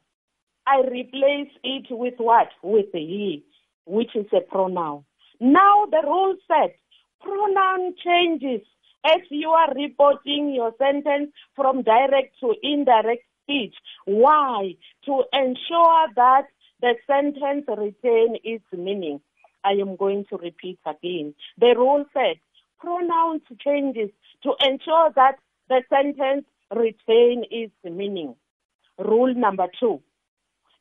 I 0.66 0.80
replace 0.80 1.52
it 1.64 1.88
with 1.90 2.16
what? 2.18 2.48
With 2.62 2.92
he, 2.94 3.44
which 3.86 4.16
is 4.16 4.28
a 4.34 4.42
pronoun. 4.42 5.04
Now 5.40 5.86
the 5.92 6.02
rule 6.04 6.36
said 6.48 6.74
pronoun 7.22 7.96
changes 8.04 8.66
as 9.06 9.22
you 9.30 9.50
are 9.50 9.74
reporting 9.74 10.54
your 10.54 10.74
sentence 10.78 11.32
from 11.56 11.84
direct 11.84 12.40
to 12.40 12.54
indirect 12.64 13.24
speech. 13.44 13.76
Why? 14.06 14.76
To 15.06 15.24
ensure 15.34 16.08
that 16.16 16.44
the 16.82 16.96
sentence 17.08 17.66
retain 17.68 18.38
its 18.44 18.66
meaning. 18.72 19.22
I 19.66 19.72
am 19.72 19.96
going 19.96 20.26
to 20.30 20.38
repeat 20.38 20.80
again. 20.86 21.34
The 21.58 21.74
rule 21.78 22.06
said 22.14 22.38
pronouns 22.84 23.42
changes 23.66 24.10
to 24.44 24.52
ensure 24.62 25.12
that 25.16 25.36
the 25.70 25.82
sentence 25.90 26.46
retain 26.76 27.46
its 27.50 27.74
meaning. 27.84 28.36
Rule 29.00 29.34
number 29.34 29.68
two, 29.80 30.02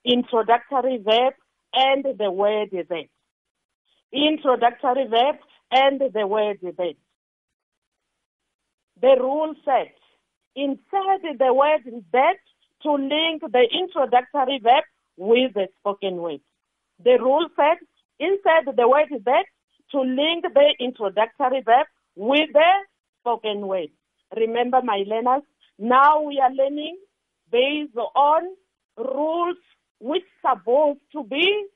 introductory 0.04 0.98
verb 0.98 1.34
and 1.72 2.04
the 2.18 2.30
word 2.30 2.70
that. 2.72 3.08
Introductory 4.12 5.06
verb 5.06 5.36
and 5.70 6.00
the 6.00 6.26
word 6.26 6.58
that. 6.62 6.94
The 9.00 9.16
rule 9.18 9.54
said, 9.64 9.92
insert 10.54 11.38
the 11.38 11.54
word 11.54 11.80
that 12.12 12.36
to 12.82 12.92
link 12.92 13.42
the 13.42 13.66
introductory 13.72 14.60
verb 14.62 14.84
with 15.16 15.54
the 15.54 15.68
spoken 15.78 16.16
word. 16.16 16.40
The 17.02 17.18
rule 17.20 17.48
said, 17.56 17.78
insert 18.18 18.76
the 18.76 18.88
word 18.88 19.08
that 19.24 19.44
to 19.92 20.00
link 20.00 20.44
the 20.44 20.74
introductory 20.78 21.62
verb 21.64 21.86
with 22.16 22.52
the 22.52 22.70
spoken 23.20 23.66
word. 23.66 23.88
Remember, 24.36 24.80
my 24.82 25.04
learners, 25.06 25.42
now 25.78 26.22
we 26.22 26.40
are 26.40 26.52
learning 26.52 26.98
based 27.50 27.96
on 27.96 28.42
rules 28.96 29.56
which 30.00 30.22
are 30.44 30.56
supposed 30.56 31.00
to 31.12 31.24
be 31.24 31.66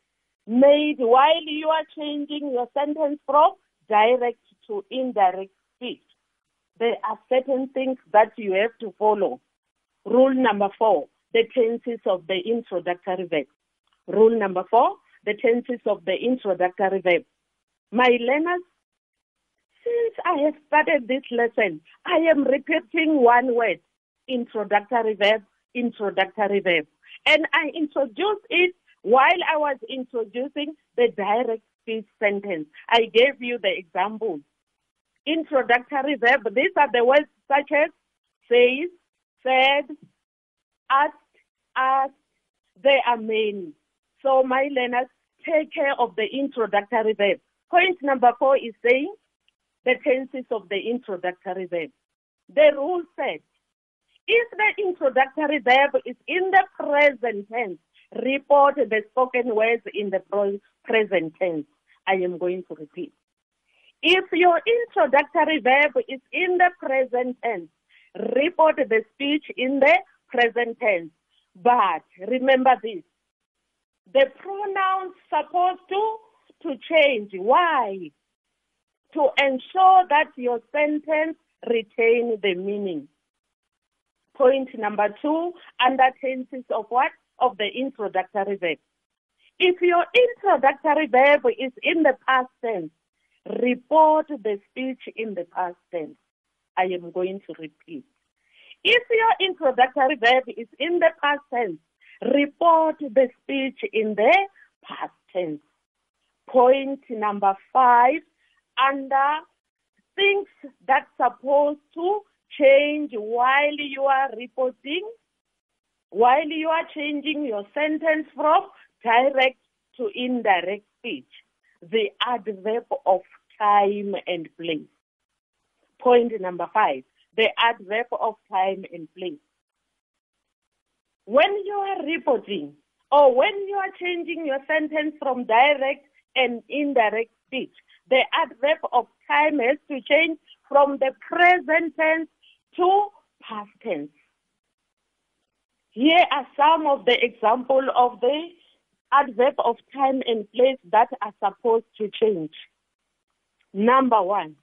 made 0.47 0.97
while 0.99 1.43
you 1.45 1.69
are 1.69 1.85
changing 1.97 2.53
your 2.53 2.69
sentence 2.75 3.19
from 3.27 3.53
direct 3.89 4.39
to 4.67 4.85
indirect 4.91 5.53
speech. 5.77 6.03
There 6.79 6.97
are 7.09 7.19
certain 7.29 7.69
things 7.73 7.99
that 8.13 8.33
you 8.37 8.53
have 8.53 8.77
to 8.81 8.95
follow. 8.99 9.41
Rule 10.05 10.35
number 10.35 10.69
four, 10.79 11.07
the 11.33 11.45
tenses 11.55 12.01
of 12.07 12.27
the 12.27 12.39
introductory 12.45 13.27
verb. 13.27 13.47
Rule 14.07 14.39
number 14.39 14.65
four, 14.71 14.97
the 15.25 15.35
tenses 15.35 15.81
of 15.87 16.05
the 16.05 16.15
introductory 16.15 17.01
verb. 17.01 17.23
My 17.91 18.09
learners, 18.21 18.63
since 19.87 20.15
I 20.25 20.43
have 20.45 20.55
started 20.67 21.07
this 21.07 21.23
lesson, 21.31 21.81
I 22.05 22.19
am 22.31 22.45
repeating 22.45 23.23
one 23.23 23.55
word, 23.55 23.79
introductory 24.29 25.15
verb, 25.15 25.43
introductory 25.75 26.61
verb. 26.61 26.87
And 27.25 27.47
I 27.53 27.71
introduced 27.75 28.47
it 28.51 28.75
while 29.03 29.41
I 29.53 29.57
was 29.57 29.77
introducing 29.89 30.75
the 30.97 31.09
direct 31.17 31.63
speech 31.83 32.07
sentence. 32.19 32.67
I 32.89 33.03
gave 33.13 33.41
you 33.41 33.59
the 33.63 33.71
example. 33.77 34.41
Introductory 35.27 36.17
verb, 36.17 36.43
these 36.55 36.75
are 36.77 36.91
the 36.93 37.05
words 37.05 37.29
such 37.49 37.71
as 37.73 37.91
says, 38.49 38.91
said, 39.43 39.97
asked, 40.91 41.15
asked. 41.77 42.13
They 42.83 42.99
are 43.07 43.17
many. 43.17 43.73
So 44.23 44.43
my 44.43 44.69
learners, 44.71 45.07
take 45.45 45.73
care 45.73 45.95
of 45.99 46.15
the 46.17 46.25
introductory 46.25 47.15
verb. 47.15 47.39
Point 47.71 47.97
number 48.03 48.33
four 48.39 48.57
is 48.57 48.75
saying 48.85 49.15
the 49.87 49.95
tenses 50.05 50.45
of 50.51 50.69
the 50.69 50.91
introductory 50.91 51.67
verb. 51.67 51.91
The 52.55 52.73
rule 52.75 53.03
said, 53.17 53.41
if 54.29 54.49
the 54.51 54.83
introductory 54.83 55.61
verb 55.61 56.03
is 56.05 56.17
in 56.27 56.51
the 56.51 56.65
present 56.79 57.49
tense, 57.49 57.79
report 58.25 58.75
the 58.77 59.03
spoken 59.11 59.55
words 59.55 59.83
in 59.95 60.11
the 60.11 60.23
present 60.85 61.35
tense. 61.41 61.67
I 62.07 62.15
am 62.15 62.37
going 62.39 62.65
to 62.69 62.75
repeat. 62.75 63.13
If 64.03 64.25
your 64.33 64.61
introductory 64.67 65.61
verb 65.61 65.93
is 66.09 66.21
in 66.33 66.59
the 66.59 66.71
present 66.81 67.37
tense, 67.43 67.69
report 68.35 68.77
the 68.77 69.03
speech 69.15 69.45
in 69.57 69.81
the 69.81 69.99
present 70.29 70.79
tense. 70.81 71.11
But 71.55 72.03
remember 72.29 72.75
this, 72.83 73.03
the 74.13 74.27
pronouns 74.39 75.15
supposed 75.31 75.83
to 75.89 76.17
to 76.63 76.75
change. 76.91 77.33
Why? 77.35 78.11
To 79.15 79.29
ensure 79.39 80.05
that 80.09 80.31
your 80.37 80.61
sentence 80.73 81.39
retain 81.69 82.39
the 82.43 82.55
meaning. 82.55 83.09
Point 84.37 84.69
number 84.79 85.09
two, 85.23 85.53
under 85.85 86.11
tenses 86.21 86.65
of 86.71 86.87
what? 86.91 87.11
Of 87.39 87.57
the 87.57 87.67
introductory 87.67 88.57
verb. 88.57 88.79
If 89.59 89.81
your 89.81 90.05
introductory 90.15 91.07
verb 91.07 91.41
is 91.59 91.73
in 91.83 92.03
the 92.03 92.17
past 92.27 92.49
tense, 92.63 92.91
report 93.61 94.27
the 94.29 94.61
speech 94.71 95.01
in 95.17 95.35
the 95.35 95.45
past 95.45 95.77
tense. 95.91 96.17
I 96.77 96.85
am 96.85 97.11
going 97.11 97.41
to 97.47 97.55
repeat. 97.59 98.05
If 98.85 99.03
your 99.11 99.49
introductory 99.49 100.17
verb 100.17 100.45
is 100.49 100.69
in 100.79 100.99
the 100.99 101.11
past 101.23 101.41
tense, 101.53 101.79
report 102.23 102.97
the 103.01 103.29
speech 103.43 103.81
in 103.93 104.15
the 104.15 104.37
past 104.85 105.13
tense. 105.33 105.61
Point 106.49 107.01
number 107.09 107.57
five, 107.73 108.21
under 108.79 109.41
things 110.15 110.49
that's 110.87 111.11
supposed 111.17 111.81
to 111.95 112.21
change 112.59 113.13
while 113.15 113.77
you 113.77 114.03
are 114.03 114.31
reporting, 114.37 115.09
while 116.11 116.49
you 116.49 116.69
are 116.69 116.87
changing 116.95 117.45
your 117.45 117.65
sentence 117.75 118.27
from 118.35 118.69
direct 119.03 119.59
to 119.97 120.11
indirect 120.15 120.85
speech, 120.99 121.29
the 121.83 122.11
adverb 122.25 122.87
of 123.05 123.21
time 123.59 124.15
and 124.27 124.49
place. 124.57 124.89
Point 126.01 126.33
number 126.41 126.69
five, 126.73 127.05
the 127.37 127.49
adverb 127.59 128.07
of 128.13 128.35
time 128.51 128.85
and 128.93 129.09
place. 129.17 129.39
When 131.25 131.53
you 131.65 131.75
are 131.75 132.07
reporting 132.07 132.75
or 133.11 133.35
when 133.35 133.69
you 133.69 133.77
are 133.77 133.93
changing 134.01 134.47
your 134.47 134.59
sentence 134.67 135.15
from 135.19 135.45
direct 135.45 136.07
and 136.35 136.63
indirect 136.69 137.31
speech, 137.47 137.75
the 138.09 138.21
adverb 138.33 138.79
of 138.93 139.07
time 139.29 139.59
has 139.59 139.79
to 139.91 140.01
change 140.03 140.39
from 140.69 140.99
the 140.99 141.13
present 141.29 141.95
tense 141.97 142.29
to 142.77 143.09
past 143.43 143.71
tense. 143.83 144.11
Here 145.91 146.25
are 146.31 146.47
some 146.57 146.87
of 146.87 147.05
the 147.07 147.17
examples 147.23 147.85
of 147.97 148.21
the 148.21 148.49
adverb 149.13 149.55
of 149.59 149.77
time 149.95 150.23
and 150.27 150.51
place 150.53 150.79
that 150.93 151.09
are 151.23 151.33
supposed 151.43 151.87
to 151.99 152.11
change. 152.21 152.53
Number 153.73 154.23
one, 154.23 154.57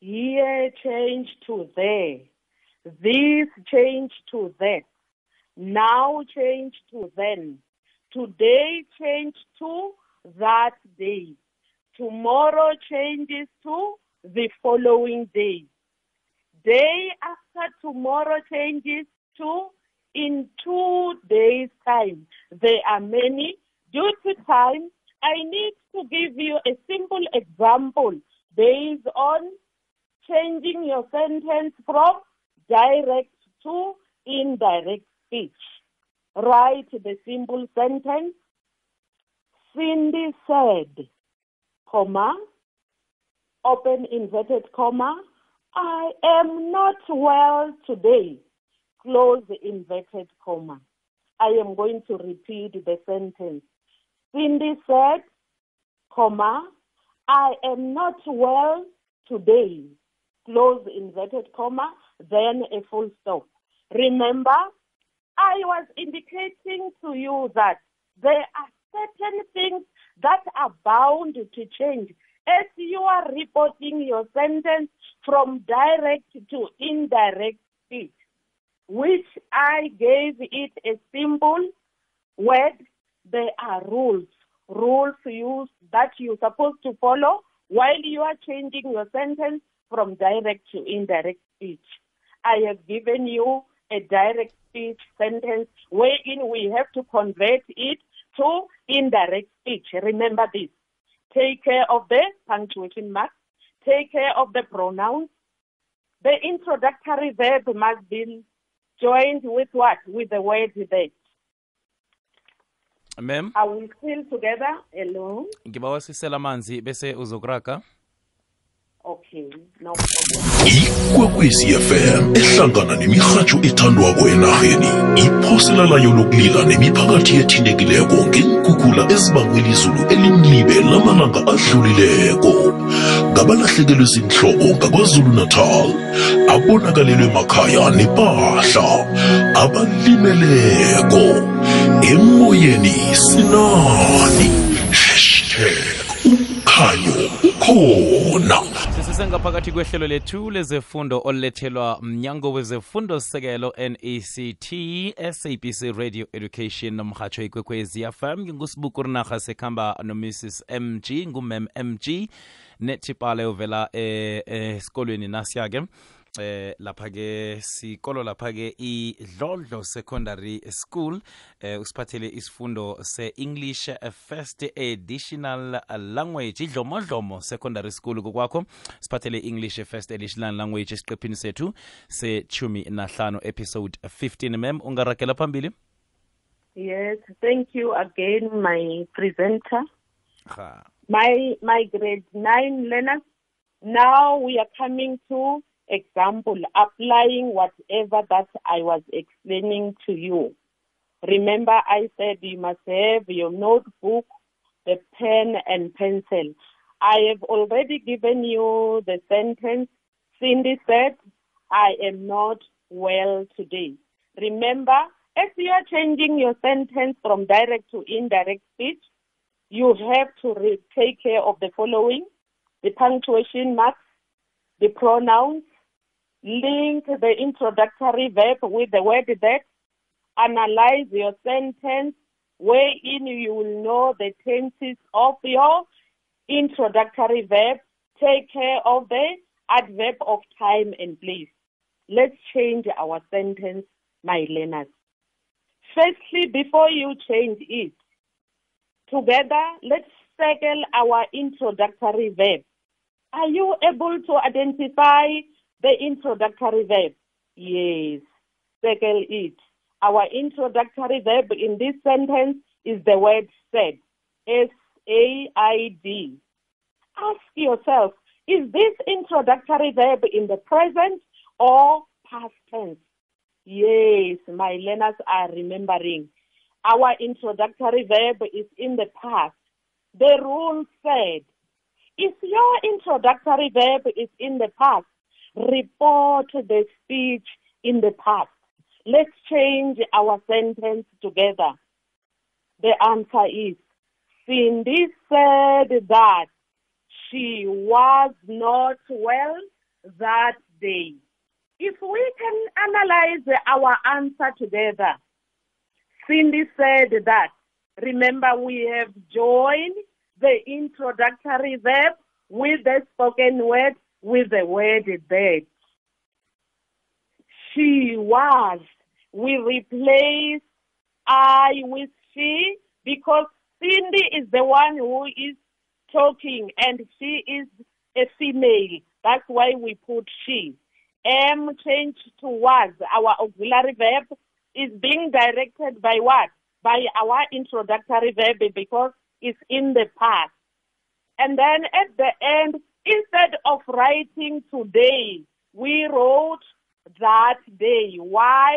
here 0.00 0.70
change 0.82 1.28
to 1.46 1.68
there. 1.74 2.18
This 2.84 3.48
change 3.72 4.12
to 4.30 4.54
that. 4.60 4.82
Now 5.56 6.22
change 6.34 6.74
to 6.90 7.10
then. 7.16 7.58
Today 8.12 8.84
change 9.00 9.34
to 9.58 9.92
that 10.38 10.72
day. 10.98 11.34
Tomorrow 11.96 12.72
changes 12.90 13.48
to 13.62 13.94
the 14.22 14.50
following 14.62 15.30
day. 15.32 15.64
Day 16.64 17.08
after 17.22 17.72
tomorrow 17.80 18.36
changes 18.52 19.06
to 19.38 19.68
in 20.14 20.48
two 20.62 21.14
days' 21.28 21.70
time. 21.86 22.26
There 22.50 22.80
are 22.88 23.00
many. 23.00 23.56
Due 23.92 24.12
to 24.24 24.34
time, 24.44 24.90
I 25.22 25.34
need 25.44 25.72
to 25.94 26.02
give 26.10 26.38
you 26.38 26.58
a 26.66 26.76
simple 26.86 27.24
example 27.32 28.12
based 28.54 29.06
on 29.14 29.40
changing 30.28 30.84
your 30.84 31.06
sentence 31.10 31.74
from 31.84 32.20
direct 32.68 33.34
to 33.62 33.94
indirect 34.26 35.04
speech. 35.26 35.52
Write 36.34 36.90
the 36.90 37.16
simple 37.24 37.66
sentence. 37.74 38.34
Cindy 39.74 40.34
said, 40.46 41.08
comma, 41.90 42.36
open 43.64 44.06
inverted 44.10 44.64
comma, 44.74 45.22
I 45.74 46.10
am 46.24 46.70
not 46.72 46.96
well 47.08 47.74
today, 47.86 48.38
close 49.02 49.44
inverted 49.62 50.28
comma. 50.44 50.80
I 51.40 51.48
am 51.60 51.74
going 51.74 52.02
to 52.08 52.16
repeat 52.16 52.72
the 52.84 52.98
sentence. 53.06 53.62
Cindy 54.34 54.74
said, 54.86 55.22
comma, 56.12 56.68
I 57.28 57.54
am 57.64 57.92
not 57.92 58.16
well 58.26 58.84
today, 59.28 59.84
close 60.46 60.86
inverted 60.96 61.46
comma, 61.54 61.92
then 62.30 62.62
a 62.72 62.80
full 62.90 63.10
stop. 63.20 63.46
Remember, 63.94 64.56
I 65.38 65.54
was 65.64 65.86
indicating 65.96 66.90
to 67.04 67.14
you 67.14 67.50
that 67.54 67.76
there 68.22 68.32
are 68.32 68.68
certain 68.92 69.40
things 69.52 69.84
that 70.22 70.42
are 70.56 70.72
bound 70.84 71.34
to 71.34 71.66
change 71.78 72.10
as 72.48 72.66
you 72.76 73.00
are 73.00 73.32
reporting 73.32 74.02
your 74.02 74.24
sentence 74.32 74.90
from 75.24 75.64
direct 75.66 76.24
to 76.50 76.68
indirect 76.78 77.58
speech, 77.84 78.12
which 78.88 79.26
I 79.52 79.88
gave 79.98 80.36
it 80.38 80.72
a 80.84 80.98
simple 81.12 81.68
word. 82.36 82.78
There 83.30 83.50
are 83.58 83.82
rules, 83.88 84.28
rules 84.68 85.16
used 85.24 85.72
that 85.92 86.12
you're 86.18 86.38
supposed 86.38 86.82
to 86.84 86.96
follow 87.00 87.40
while 87.68 88.00
you 88.02 88.20
are 88.20 88.36
changing 88.46 88.92
your 88.92 89.06
sentence 89.10 89.62
from 89.90 90.14
direct 90.14 90.62
to 90.72 90.84
indirect 90.84 91.40
speech. 91.56 91.80
I 92.44 92.66
have 92.68 92.86
given 92.86 93.26
you 93.26 93.62
a 93.90 94.00
direct 94.00 94.54
speech 94.68 95.00
sentence 95.18 95.68
wherein 95.90 96.48
we 96.50 96.72
have 96.76 96.90
to 96.92 97.02
convert 97.10 97.62
it 97.68 97.98
to 98.36 98.66
indirect 98.88 99.48
speech. 99.60 99.86
Remember 100.02 100.46
this. 100.52 100.68
Take 101.34 101.64
care 101.64 101.84
of 101.90 102.08
the 102.08 102.22
punctuation 102.48 103.12
marks. 103.12 103.34
Take 103.84 104.12
care 104.12 104.36
of 104.36 104.52
the 104.52 104.62
pronouns. 104.62 105.28
The 106.22 106.34
introductory 106.42 107.30
verb 107.36 107.64
must 107.74 108.08
be 108.08 108.42
joined 109.00 109.42
with 109.44 109.68
what? 109.72 109.98
With 110.06 110.30
the 110.30 110.40
word 110.40 110.72
that. 110.74 111.10
mem 113.20 113.52
Are 113.54 113.68
we 113.68 113.90
still 113.98 114.24
together? 114.30 114.78
Hello? 114.92 115.46
ngibawa 115.68 116.00
sisela 116.00 116.36
amanzi 116.36 116.80
bese 116.80 117.14
uzokuraga 117.14 117.80
Okay, 119.06 119.48
no 119.80 119.92
problem. 119.92 120.56
ikwekwezi 120.66 121.66
fm 121.66 122.36
ehlangana 122.36 122.96
nemirhatsho 122.96 123.58
ethandwako 123.62 124.28
enarheni. 124.28 124.88
Iphosela 125.16 125.84
layo 125.86 126.10
lokulila 126.10 126.64
nemiphakathi 126.64 127.36
ethintekileko 127.36 128.16
ngeenkhukhula 128.26 129.02
ezibangwe 129.14 129.60
lizulu 129.60 130.00
elimlibe 130.10 130.74
lamalanga 130.90 131.40
adlulileko. 131.52 132.52
Ngabalahlekelwe 133.32 134.06
zinhloko 134.12 134.64
ngakwazulu-natal 134.76 135.88
abonakalelwe 136.54 137.26
makhaya 137.36 137.90
nepahla 137.90 138.88
abalimeleko. 139.62 141.24
Emoyeni 142.10 142.96
sinani 143.26 144.48
hashtag 144.90 145.96
umkhanyo 146.24 147.16
ukho 147.48 147.76
khona 149.16 149.24
sisengaphakathi 149.24 149.72
kwehlelo 149.72 150.06
lethu 150.06 150.50
lezefundo 150.50 151.20
olulethelwa 151.24 151.98
mnyango 152.02 152.52
wezefundo 152.52 153.20
sekelo 153.20 153.72
nact 153.78 154.74
sabc 155.32 155.96
radio 155.98 156.26
education 156.32 156.94
nomhatsho 156.94 157.42
ikwekwezi 157.42 158.12
fm 158.12 158.40
ngingusibuku 158.40 159.02
rinaha 159.02 159.40
sekhamba 159.40 159.96
nomrs 160.02 160.64
mg 160.80 161.28
ngumem 161.28 161.66
mg 161.84 162.28
netipale 162.80 163.46
uvela 163.46 163.88
esikolweni 163.92 165.24
e, 165.24 165.28
nasiya-ke 165.28 165.82
eh 166.38 166.74
lapha 166.78 167.10
ke 167.10 167.58
sikolo 167.60 168.22
lapha 168.22 168.52
ke 168.52 168.74
idlodlo 168.78 169.82
secondary 169.84 170.60
school 170.70 171.20
eh 171.60 171.80
usiphathele 171.80 172.28
isifundo 172.28 172.98
se-english 173.02 173.90
first 174.12 174.62
additional 174.62 175.80
language 175.98 176.64
idlomodlomo 176.64 177.40
secondary 177.40 177.90
school 177.90 178.22
kokwakho 178.22 178.64
siphathele 179.00 179.38
english 179.38 179.80
first 179.84 180.12
additional 180.12 180.54
language 180.54 180.94
esiqephini 180.94 181.36
sethu 181.36 181.72
sechumi 182.08 182.84
nahlanu 182.90 183.40
episode 183.42 183.98
15 184.04 184.56
mem 184.56 184.80
ungarakela 184.84 185.34
phambili? 185.34 185.70
Yes 186.74 187.18
thank 187.40 187.74
you 187.74 187.94
again 187.94 188.50
my 188.60 189.06
presenter. 189.12 189.82
Ha. 190.46 190.84
my 191.08 191.56
my 191.62 191.84
grade 191.84 192.24
9 192.32 192.88
learners. 192.88 193.22
Now 193.82 194.38
we 194.38 194.58
are 194.58 194.68
coming 194.78 195.18
to 195.28 195.62
example, 195.88 196.56
applying 196.74 197.54
whatever 197.54 198.26
that 198.30 198.48
I 198.64 198.82
was 198.82 199.02
explaining 199.12 199.96
to 200.06 200.12
you. 200.12 200.54
Remember, 201.26 201.72
I 201.72 202.10
said 202.16 202.38
you 202.40 202.58
must 202.58 202.80
have 202.86 203.28
your 203.28 203.50
notebook, 203.50 204.26
the 204.84 204.98
pen, 205.18 205.56
and 205.66 205.94
pencil. 205.94 206.54
I 207.00 207.18
have 207.30 207.42
already 207.42 207.98
given 207.98 208.44
you 208.44 209.02
the 209.06 209.20
sentence. 209.28 209.88
Cindy 210.40 210.80
said, 210.86 211.16
I 211.70 211.94
am 212.02 212.26
not 212.26 212.58
well 212.90 213.46
today. 213.56 213.94
Remember, 214.40 214.98
if 215.36 215.52
you 215.56 215.70
are 215.70 215.82
changing 215.90 216.38
your 216.38 216.54
sentence 216.62 217.16
from 217.22 217.46
direct 217.46 217.90
to 217.90 218.04
indirect 218.06 218.62
speech, 218.74 219.02
you 219.68 219.94
have 220.14 220.28
to 220.42 220.78
take 220.96 221.22
care 221.22 221.42
of 221.42 221.58
the 221.60 221.70
following 221.76 222.24
the 222.82 222.90
punctuation 222.90 223.74
marks, 223.74 223.98
the 224.80 224.88
pronouns, 224.88 225.64
link 226.46 227.06
the 227.06 227.34
introductory 227.38 228.30
verb 228.32 228.58
with 228.62 228.90
the 228.92 229.02
word 229.02 229.24
that, 229.42 229.60
analyze 230.38 231.08
your 231.10 231.32
sentence, 231.44 232.14
wherein 232.58 233.26
you 233.26 233.52
will 233.52 233.82
know 233.82 234.14
the 234.18 234.32
tenses 234.46 234.96
of 235.12 235.34
your 235.42 235.82
introductory 236.48 237.42
verb, 237.42 237.78
take 238.20 238.50
care 238.52 238.78
of 238.84 239.08
the 239.08 239.26
adverb 239.68 240.14
of 240.20 240.38
time 240.58 240.94
and 240.98 241.20
place. 241.20 241.48
Let's 242.08 242.36
change 242.54 242.86
our 242.96 243.20
sentence, 243.30 243.84
my 244.22 244.46
learners. 244.48 244.86
Firstly, 245.94 246.46
before 246.52 246.90
you 246.90 247.14
change 247.28 247.58
it, 247.60 247.92
together, 249.10 249.64
let's 249.82 250.08
circle 250.38 250.82
our 250.94 251.26
introductory 251.32 252.28
verb. 252.28 252.60
Are 253.32 253.48
you 253.48 253.74
able 253.82 254.18
to 254.26 254.36
identify 254.36 255.26
the 255.82 255.92
introductory 256.00 256.84
verb. 256.84 257.12
Yes. 257.54 258.20
Circle 258.82 259.24
it. 259.28 259.54
Our 260.02 260.26
introductory 260.26 261.20
verb 261.24 261.50
in 261.52 261.78
this 261.78 261.94
sentence 262.02 262.58
is 262.84 263.02
the 263.04 263.18
word 263.18 263.48
said. 263.72 263.98
S 264.46 264.68
A 265.08 265.50
I 265.56 265.96
D. 266.02 266.36
Ask 267.18 267.40
yourself, 267.54 268.12
is 268.46 268.70
this 268.72 268.94
introductory 269.06 269.92
verb 269.92 270.24
in 270.32 270.46
the 270.46 270.58
present 270.58 271.22
or 271.58 272.02
past 272.30 272.54
tense? 272.70 272.98
Yes, 273.64 274.38
my 274.46 274.78
learners 274.80 275.14
are 275.26 275.50
remembering. 275.50 276.28
Our 276.84 277.14
introductory 277.18 278.06
verb 278.06 278.42
is 278.54 278.66
in 278.78 278.96
the 278.96 279.06
past. 279.20 279.56
The 280.18 280.38
rule 280.40 280.84
said, 281.02 281.42
if 282.16 282.34
your 282.42 282.80
introductory 282.84 283.70
verb 283.74 284.06
is 284.16 284.28
in 284.38 284.58
the 284.58 284.68
past, 284.78 285.06
report 285.56 286.46
the 286.52 286.84
speech 287.02 287.46
in 287.82 288.00
the 288.00 288.12
past. 288.12 288.48
Let's 289.04 289.30
change 289.50 289.98
our 290.12 290.40
sentence 290.46 291.06
together. 291.22 291.72
The 292.82 292.94
answer 293.02 293.46
is 293.46 293.76
Cindy 294.46 295.06
said 295.28 296.06
that 296.08 296.46
she 297.30 297.64
was 297.66 298.34
not 298.46 298.96
well 299.08 299.56
that 300.18 300.56
day. 300.80 301.14
If 301.78 301.96
we 302.00 302.32
can 302.38 302.66
analyze 302.88 303.60
our 303.66 303.96
answer 304.04 304.52
together, 304.58 305.14
Cindy 306.28 306.64
said 306.76 307.12
that. 307.24 307.48
Remember, 308.02 308.56
we 308.56 308.92
have 308.94 309.12
joined 309.32 309.96
the 310.40 310.58
introductory 310.66 311.76
verb 311.76 312.14
with 312.48 312.84
the 312.84 313.00
spoken 313.14 313.66
word 313.66 313.94
with 314.26 314.50
the 314.50 314.66
word 314.66 315.04
that. 315.30 315.62
She 317.72 318.14
was. 318.16 318.80
We 319.32 319.56
replace 319.56 320.62
I 321.26 321.72
with 321.84 322.10
she 322.34 322.76
because 323.04 323.46
Cindy 323.80 324.24
is 324.36 324.48
the 324.50 324.64
one 324.64 324.96
who 324.96 325.26
is 325.26 325.56
talking 326.10 326.70
and 326.78 327.00
she 327.18 327.44
is 327.46 327.68
a 328.16 328.28
female. 328.38 329.00
That's 329.22 329.44
why 329.46 329.74
we 329.78 329.96
put 330.06 330.28
she. 330.44 330.74
M 331.24 331.70
changed 331.86 332.30
to 332.40 332.48
was. 332.48 332.94
Our 333.16 333.36
auxiliary 333.40 333.94
verb 333.94 334.38
is 334.74 334.90
being 335.00 335.30
directed 335.30 336.02
by 336.02 336.18
what? 336.20 336.48
By 336.82 337.04
our 337.20 337.42
introductory 337.52 338.32
verb 338.32 338.56
because 338.74 339.12
it's 339.40 339.58
in 339.68 339.94
the 339.94 340.06
past. 340.18 340.50
And 341.38 341.58
then 341.58 341.84
at 341.84 342.16
the 342.16 342.30
end, 342.42 342.76
writing 344.06 344.62
today, 344.72 345.42
we 345.72 346.08
wrote 346.12 346.64
that 347.20 347.58
day. 347.78 348.16
Why? 348.18 348.76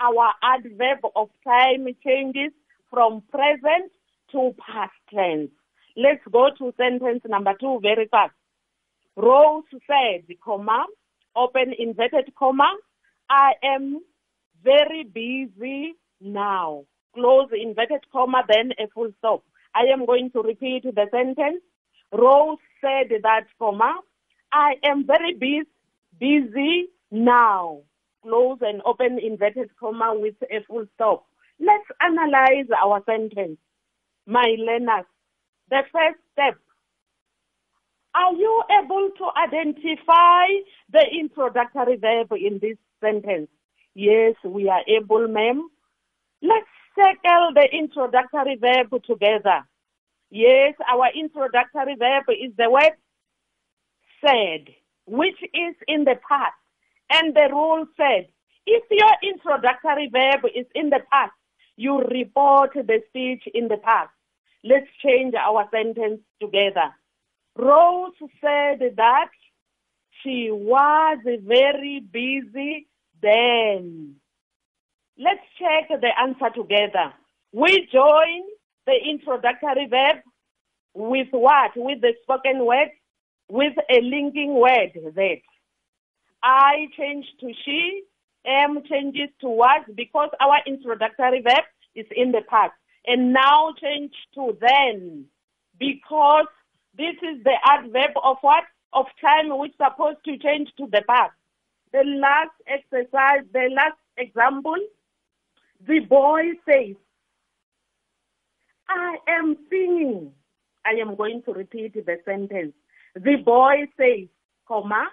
Our 0.00 0.32
adverb 0.42 1.00
of 1.14 1.28
time 1.44 1.86
changes 2.04 2.52
from 2.90 3.22
present 3.30 3.92
to 4.32 4.54
past 4.58 4.92
tense. 5.12 5.50
Let's 5.96 6.22
go 6.30 6.48
to 6.58 6.72
sentence 6.76 7.22
number 7.28 7.52
two 7.60 7.80
very 7.82 8.06
fast. 8.08 8.32
Rose 9.16 9.64
said, 9.86 10.24
comma, 10.42 10.86
open 11.36 11.74
inverted 11.78 12.32
comma, 12.38 12.72
I 13.28 13.52
am 13.62 14.00
very 14.64 15.04
busy 15.04 15.94
now. 16.20 16.84
Close 17.14 17.48
inverted 17.52 18.00
comma, 18.12 18.44
then 18.48 18.72
a 18.78 18.88
full 18.94 19.10
stop. 19.18 19.42
I 19.74 19.92
am 19.92 20.06
going 20.06 20.30
to 20.30 20.42
repeat 20.42 20.84
the 20.84 21.06
sentence. 21.10 21.62
Rose 22.12 22.58
said 22.80 23.10
that, 23.22 23.44
comma, 23.58 24.00
I 24.52 24.74
am 24.84 25.06
very 25.06 25.34
busy, 25.34 25.68
busy 26.18 26.88
now. 27.10 27.82
Close 28.22 28.58
and 28.60 28.82
open 28.84 29.18
inverted 29.18 29.70
comma 29.78 30.12
with 30.14 30.34
a 30.42 30.62
full 30.66 30.86
stop. 30.94 31.24
Let's 31.58 31.88
analyze 32.00 32.66
our 32.82 33.02
sentence. 33.06 33.58
My 34.26 34.56
learners, 34.58 35.06
the 35.70 35.82
first 35.92 36.18
step. 36.32 36.58
Are 38.14 38.34
you 38.34 38.62
able 38.82 39.10
to 39.18 39.26
identify 39.38 40.46
the 40.92 41.04
introductory 41.12 41.96
verb 41.96 42.32
in 42.32 42.58
this 42.60 42.76
sentence? 43.00 43.48
Yes, 43.94 44.34
we 44.44 44.68
are 44.68 44.82
able, 44.86 45.28
ma'am. 45.28 45.68
Let's 46.42 46.66
circle 46.94 47.52
the 47.54 47.68
introductory 47.72 48.56
verb 48.56 49.02
together. 49.04 49.66
Yes, 50.30 50.74
our 50.92 51.08
introductory 51.14 51.96
verb 51.96 52.24
is 52.28 52.52
the 52.56 52.70
word 52.70 52.92
said, 54.24 54.68
which 55.06 55.40
is 55.42 55.74
in 55.88 56.04
the 56.04 56.16
past. 56.28 56.54
And 57.10 57.34
the 57.34 57.48
rule 57.50 57.86
said, 57.96 58.28
if 58.66 58.84
your 58.90 59.14
introductory 59.22 60.08
verb 60.12 60.44
is 60.54 60.66
in 60.74 60.90
the 60.90 61.00
past, 61.12 61.32
you 61.76 62.00
report 62.00 62.72
the 62.74 63.02
speech 63.08 63.42
in 63.54 63.68
the 63.68 63.78
past. 63.78 64.10
Let's 64.62 64.86
change 65.04 65.34
our 65.34 65.66
sentence 65.70 66.20
together. 66.40 66.94
Rose 67.56 68.12
said 68.40 68.80
that 68.96 69.30
she 70.22 70.50
was 70.50 71.18
very 71.24 72.00
busy 72.00 72.86
then. 73.22 74.16
Let's 75.18 75.40
check 75.58 75.88
the 76.00 76.10
answer 76.18 76.50
together. 76.54 77.12
We 77.52 77.88
join 77.92 78.42
the 78.86 78.96
introductory 79.08 79.86
verb 79.86 80.18
with 80.94 81.28
what? 81.30 81.72
With 81.76 82.00
the 82.00 82.14
spoken 82.22 82.64
word, 82.64 82.90
with 83.50 83.74
a 83.90 84.00
linking 84.02 84.54
word 84.54 84.92
that. 85.16 85.40
I 86.42 86.88
change 86.96 87.26
to 87.40 87.52
she, 87.64 88.02
am 88.46 88.82
changes 88.90 89.28
to 89.42 89.48
was 89.48 89.84
because 89.94 90.30
our 90.40 90.58
introductory 90.66 91.42
verb 91.42 91.64
is 91.94 92.06
in 92.16 92.32
the 92.32 92.42
past. 92.48 92.72
And 93.06 93.32
now 93.32 93.74
change 93.80 94.12
to 94.36 94.56
then 94.60 95.26
because 95.78 96.46
This 96.96 97.16
is 97.22 97.42
the 97.44 97.56
adverb 97.64 98.12
of 98.22 98.38
what? 98.42 98.64
Of 98.92 99.06
time 99.20 99.56
which 99.58 99.72
is 99.72 99.76
supposed 99.78 100.18
to 100.24 100.38
change 100.38 100.70
to 100.78 100.86
the 100.86 101.02
past. 101.08 101.32
The 101.92 102.04
last 102.04 102.50
exercise, 102.66 103.44
the 103.52 103.70
last 103.74 103.98
example, 104.16 104.76
the 105.86 106.00
boy 106.00 106.42
says, 106.68 106.96
I 108.88 109.18
am 109.28 109.56
singing. 109.70 110.32
I 110.84 111.00
am 111.00 111.14
going 111.16 111.42
to 111.44 111.52
repeat 111.52 111.94
the 111.94 112.18
sentence. 112.24 112.74
The 113.14 113.36
boy 113.44 113.88
says, 113.96 114.28
comma, 114.68 115.08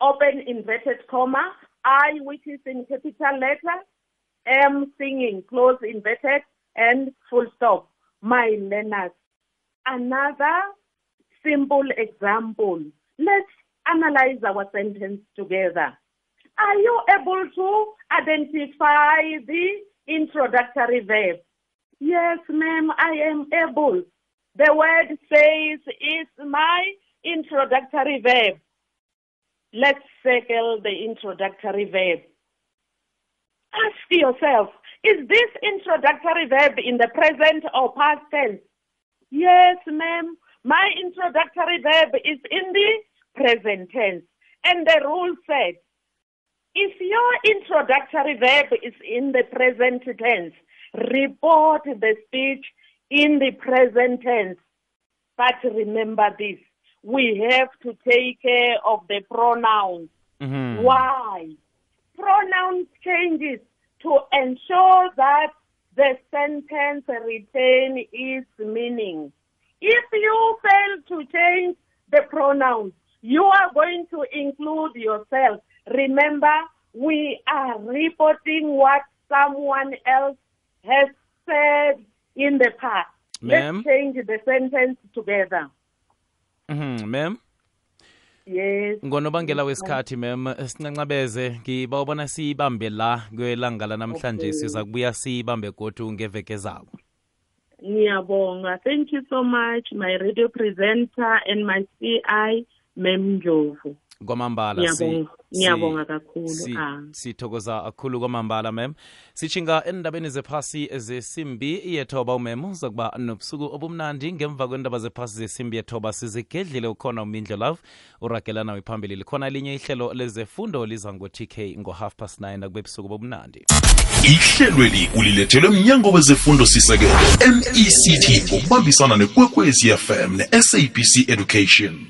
open 0.00 0.42
inverted 0.46 1.06
comma, 1.10 1.52
I, 1.84 2.20
which 2.20 2.46
is 2.46 2.60
in 2.66 2.86
capital 2.88 3.38
letter, 3.38 3.82
am 4.46 4.92
singing, 4.98 5.42
close 5.48 5.78
inverted, 5.82 6.42
and 6.76 7.10
full 7.28 7.46
stop. 7.56 7.90
My 8.20 8.56
learners. 8.60 9.12
Another 9.86 10.60
simple 11.44 11.84
example. 11.96 12.82
Let's 13.18 13.52
analyze 13.86 14.42
our 14.46 14.66
sentence 14.72 15.20
together. 15.36 15.96
Are 16.58 16.74
you 16.74 17.00
able 17.20 17.44
to 17.54 17.92
identify 18.10 19.44
the 19.46 19.66
introductory 20.08 21.00
verb? 21.00 21.36
Yes, 22.00 22.38
ma'am, 22.48 22.90
I 22.96 23.12
am 23.30 23.46
able. 23.52 24.02
The 24.58 24.74
word 24.74 25.16
says 25.32 25.78
is 26.00 26.26
my 26.44 26.92
introductory 27.24 28.20
verb. 28.20 28.58
Let's 29.72 30.02
circle 30.24 30.80
the 30.82 30.90
introductory 30.90 31.84
verb. 31.84 32.20
Ask 33.72 34.10
yourself, 34.10 34.70
is 35.04 35.28
this 35.28 35.50
introductory 35.62 36.48
verb 36.48 36.72
in 36.84 36.96
the 36.96 37.06
present 37.14 37.66
or 37.72 37.94
past 37.94 38.22
tense? 38.32 38.60
Yes, 39.30 39.76
ma'am. 39.86 40.36
My 40.64 40.90
introductory 41.00 41.80
verb 41.80 42.16
is 42.24 42.40
in 42.50 42.72
the 42.72 42.92
present 43.36 43.90
tense. 43.90 44.24
And 44.64 44.84
the 44.84 45.02
rule 45.04 45.36
said, 45.46 45.74
if 46.74 47.00
your 47.00 47.56
introductory 47.56 48.36
verb 48.36 48.72
is 48.82 48.94
in 49.08 49.30
the 49.30 49.44
present 49.52 50.02
tense, 50.18 50.54
report 51.12 51.82
the 51.84 52.16
speech 52.26 52.66
in 53.10 53.38
the 53.38 53.52
present 53.52 54.22
tense. 54.22 54.58
But 55.36 55.54
remember 55.64 56.34
this, 56.38 56.58
we 57.02 57.46
have 57.50 57.70
to 57.82 57.96
take 58.08 58.42
care 58.42 58.76
of 58.84 59.06
the 59.08 59.20
pronouns. 59.30 60.08
Mhm. 60.40 60.82
Why? 60.82 61.50
Pronoun 62.16 62.86
changes 63.04 63.60
to 64.00 64.20
ensure 64.32 65.10
that 65.16 65.52
the 65.94 66.18
sentence 66.30 67.04
retain 67.08 68.06
its 68.12 68.46
meaning. 68.58 69.32
If 69.80 70.04
you 70.12 70.58
fail 70.62 71.02
to 71.08 71.24
change 71.26 71.76
the 72.10 72.22
pronouns, 72.22 72.92
you 73.20 73.44
are 73.44 73.70
going 73.74 74.06
to 74.08 74.24
include 74.32 74.94
yourself. 74.94 75.60
Remember, 75.86 76.54
we 76.92 77.40
are 77.46 77.78
reporting 77.78 78.68
what 78.68 79.02
someone 79.28 79.94
else 80.06 80.36
has 80.84 81.08
said 81.08 81.08
in 81.08 81.16
the 81.46 81.54
past. 81.54 81.77
Ma'am? 83.72 83.76
Let's 83.76 83.86
change 83.86 84.26
the 84.26 84.38
sentence 84.44 84.98
together. 85.14 85.68
Mhm, 86.68 87.06
ma'am 87.06 87.36
Yes. 88.46 88.98
ngonobangela 89.04 89.64
wesikhathi 89.64 90.16
mem 90.16 90.46
sincancabeze 90.66 91.60
ngibawubona 91.60 92.28
siyibambe 92.28 92.90
la 92.90 93.22
kwelanga 93.36 93.86
lanamhlanje 93.86 94.46
Okay. 94.46 94.52
siza 94.52 94.84
kubuya 94.84 95.12
siyibambe 95.12 95.70
godu 95.70 96.12
ngeveke 96.12 96.56
zako 96.56 96.98
Ngiyabonga. 97.84 98.78
Thank 98.78 99.12
you 99.12 99.22
so 99.28 99.44
much, 99.44 99.92
my 99.92 100.16
radio 100.16 100.48
presenter 100.48 101.40
and 101.46 101.64
my 101.66 101.86
CI, 102.00 102.66
Mem 102.96 103.36
Ndlovu. 103.36 103.96
Kwamambala 104.26 104.92
si- 104.92 105.04
Ngiyabonga. 105.04 105.30
Ngiyabonga 105.56 106.04
kakhulu. 106.04 106.48
si- 106.48 106.74
Ah. 106.78 107.00
sithokoza 107.12 107.80
kakhulu 107.80 108.18
kwamambala 108.20 108.72
mem 108.72 108.94
sitshinga 109.34 109.84
endabeni 109.84 110.30
zephasi 110.30 110.88
zesimbi 110.98 111.80
yethoba 111.94 112.34
umem 112.34 112.64
uzakuba 112.64 113.12
nobusuku 113.18 113.64
obumnandi 113.64 114.32
ngemva 114.32 114.68
kwendaba 114.68 114.98
zephasi 114.98 115.36
zesimbi 115.36 115.76
yethoba 115.76 116.12
sizigedlile 116.12 116.86
ukhona 116.88 117.22
umindlo 117.22 117.56
love 117.56 117.80
uragela 118.20 118.64
nawe 118.64 118.82
phambili 118.82 119.16
likhona 119.16 119.50
linye 119.50 119.74
ihlelo 119.74 120.14
lezefundo 120.14 120.86
liza 120.86 121.12
ngo-tk 121.14 121.76
ngo-half 121.78 122.14
past 122.16 122.40
9 122.40 122.64
akube 122.64 122.82
busuku 122.82 123.08
bobumnandi 123.08 123.64
ihlelweli 124.24 125.08
ulilethelwe 125.16 125.70
mnyango 125.70 126.10
wezefundo 126.10 126.66
sisekelo 126.66 127.10
mect 127.56 128.52
ngokubambisana 128.52 129.16
nekwekwezi 129.16 129.96
fm 129.96 130.36
ne-sabc 130.36 131.28
education 131.28 132.06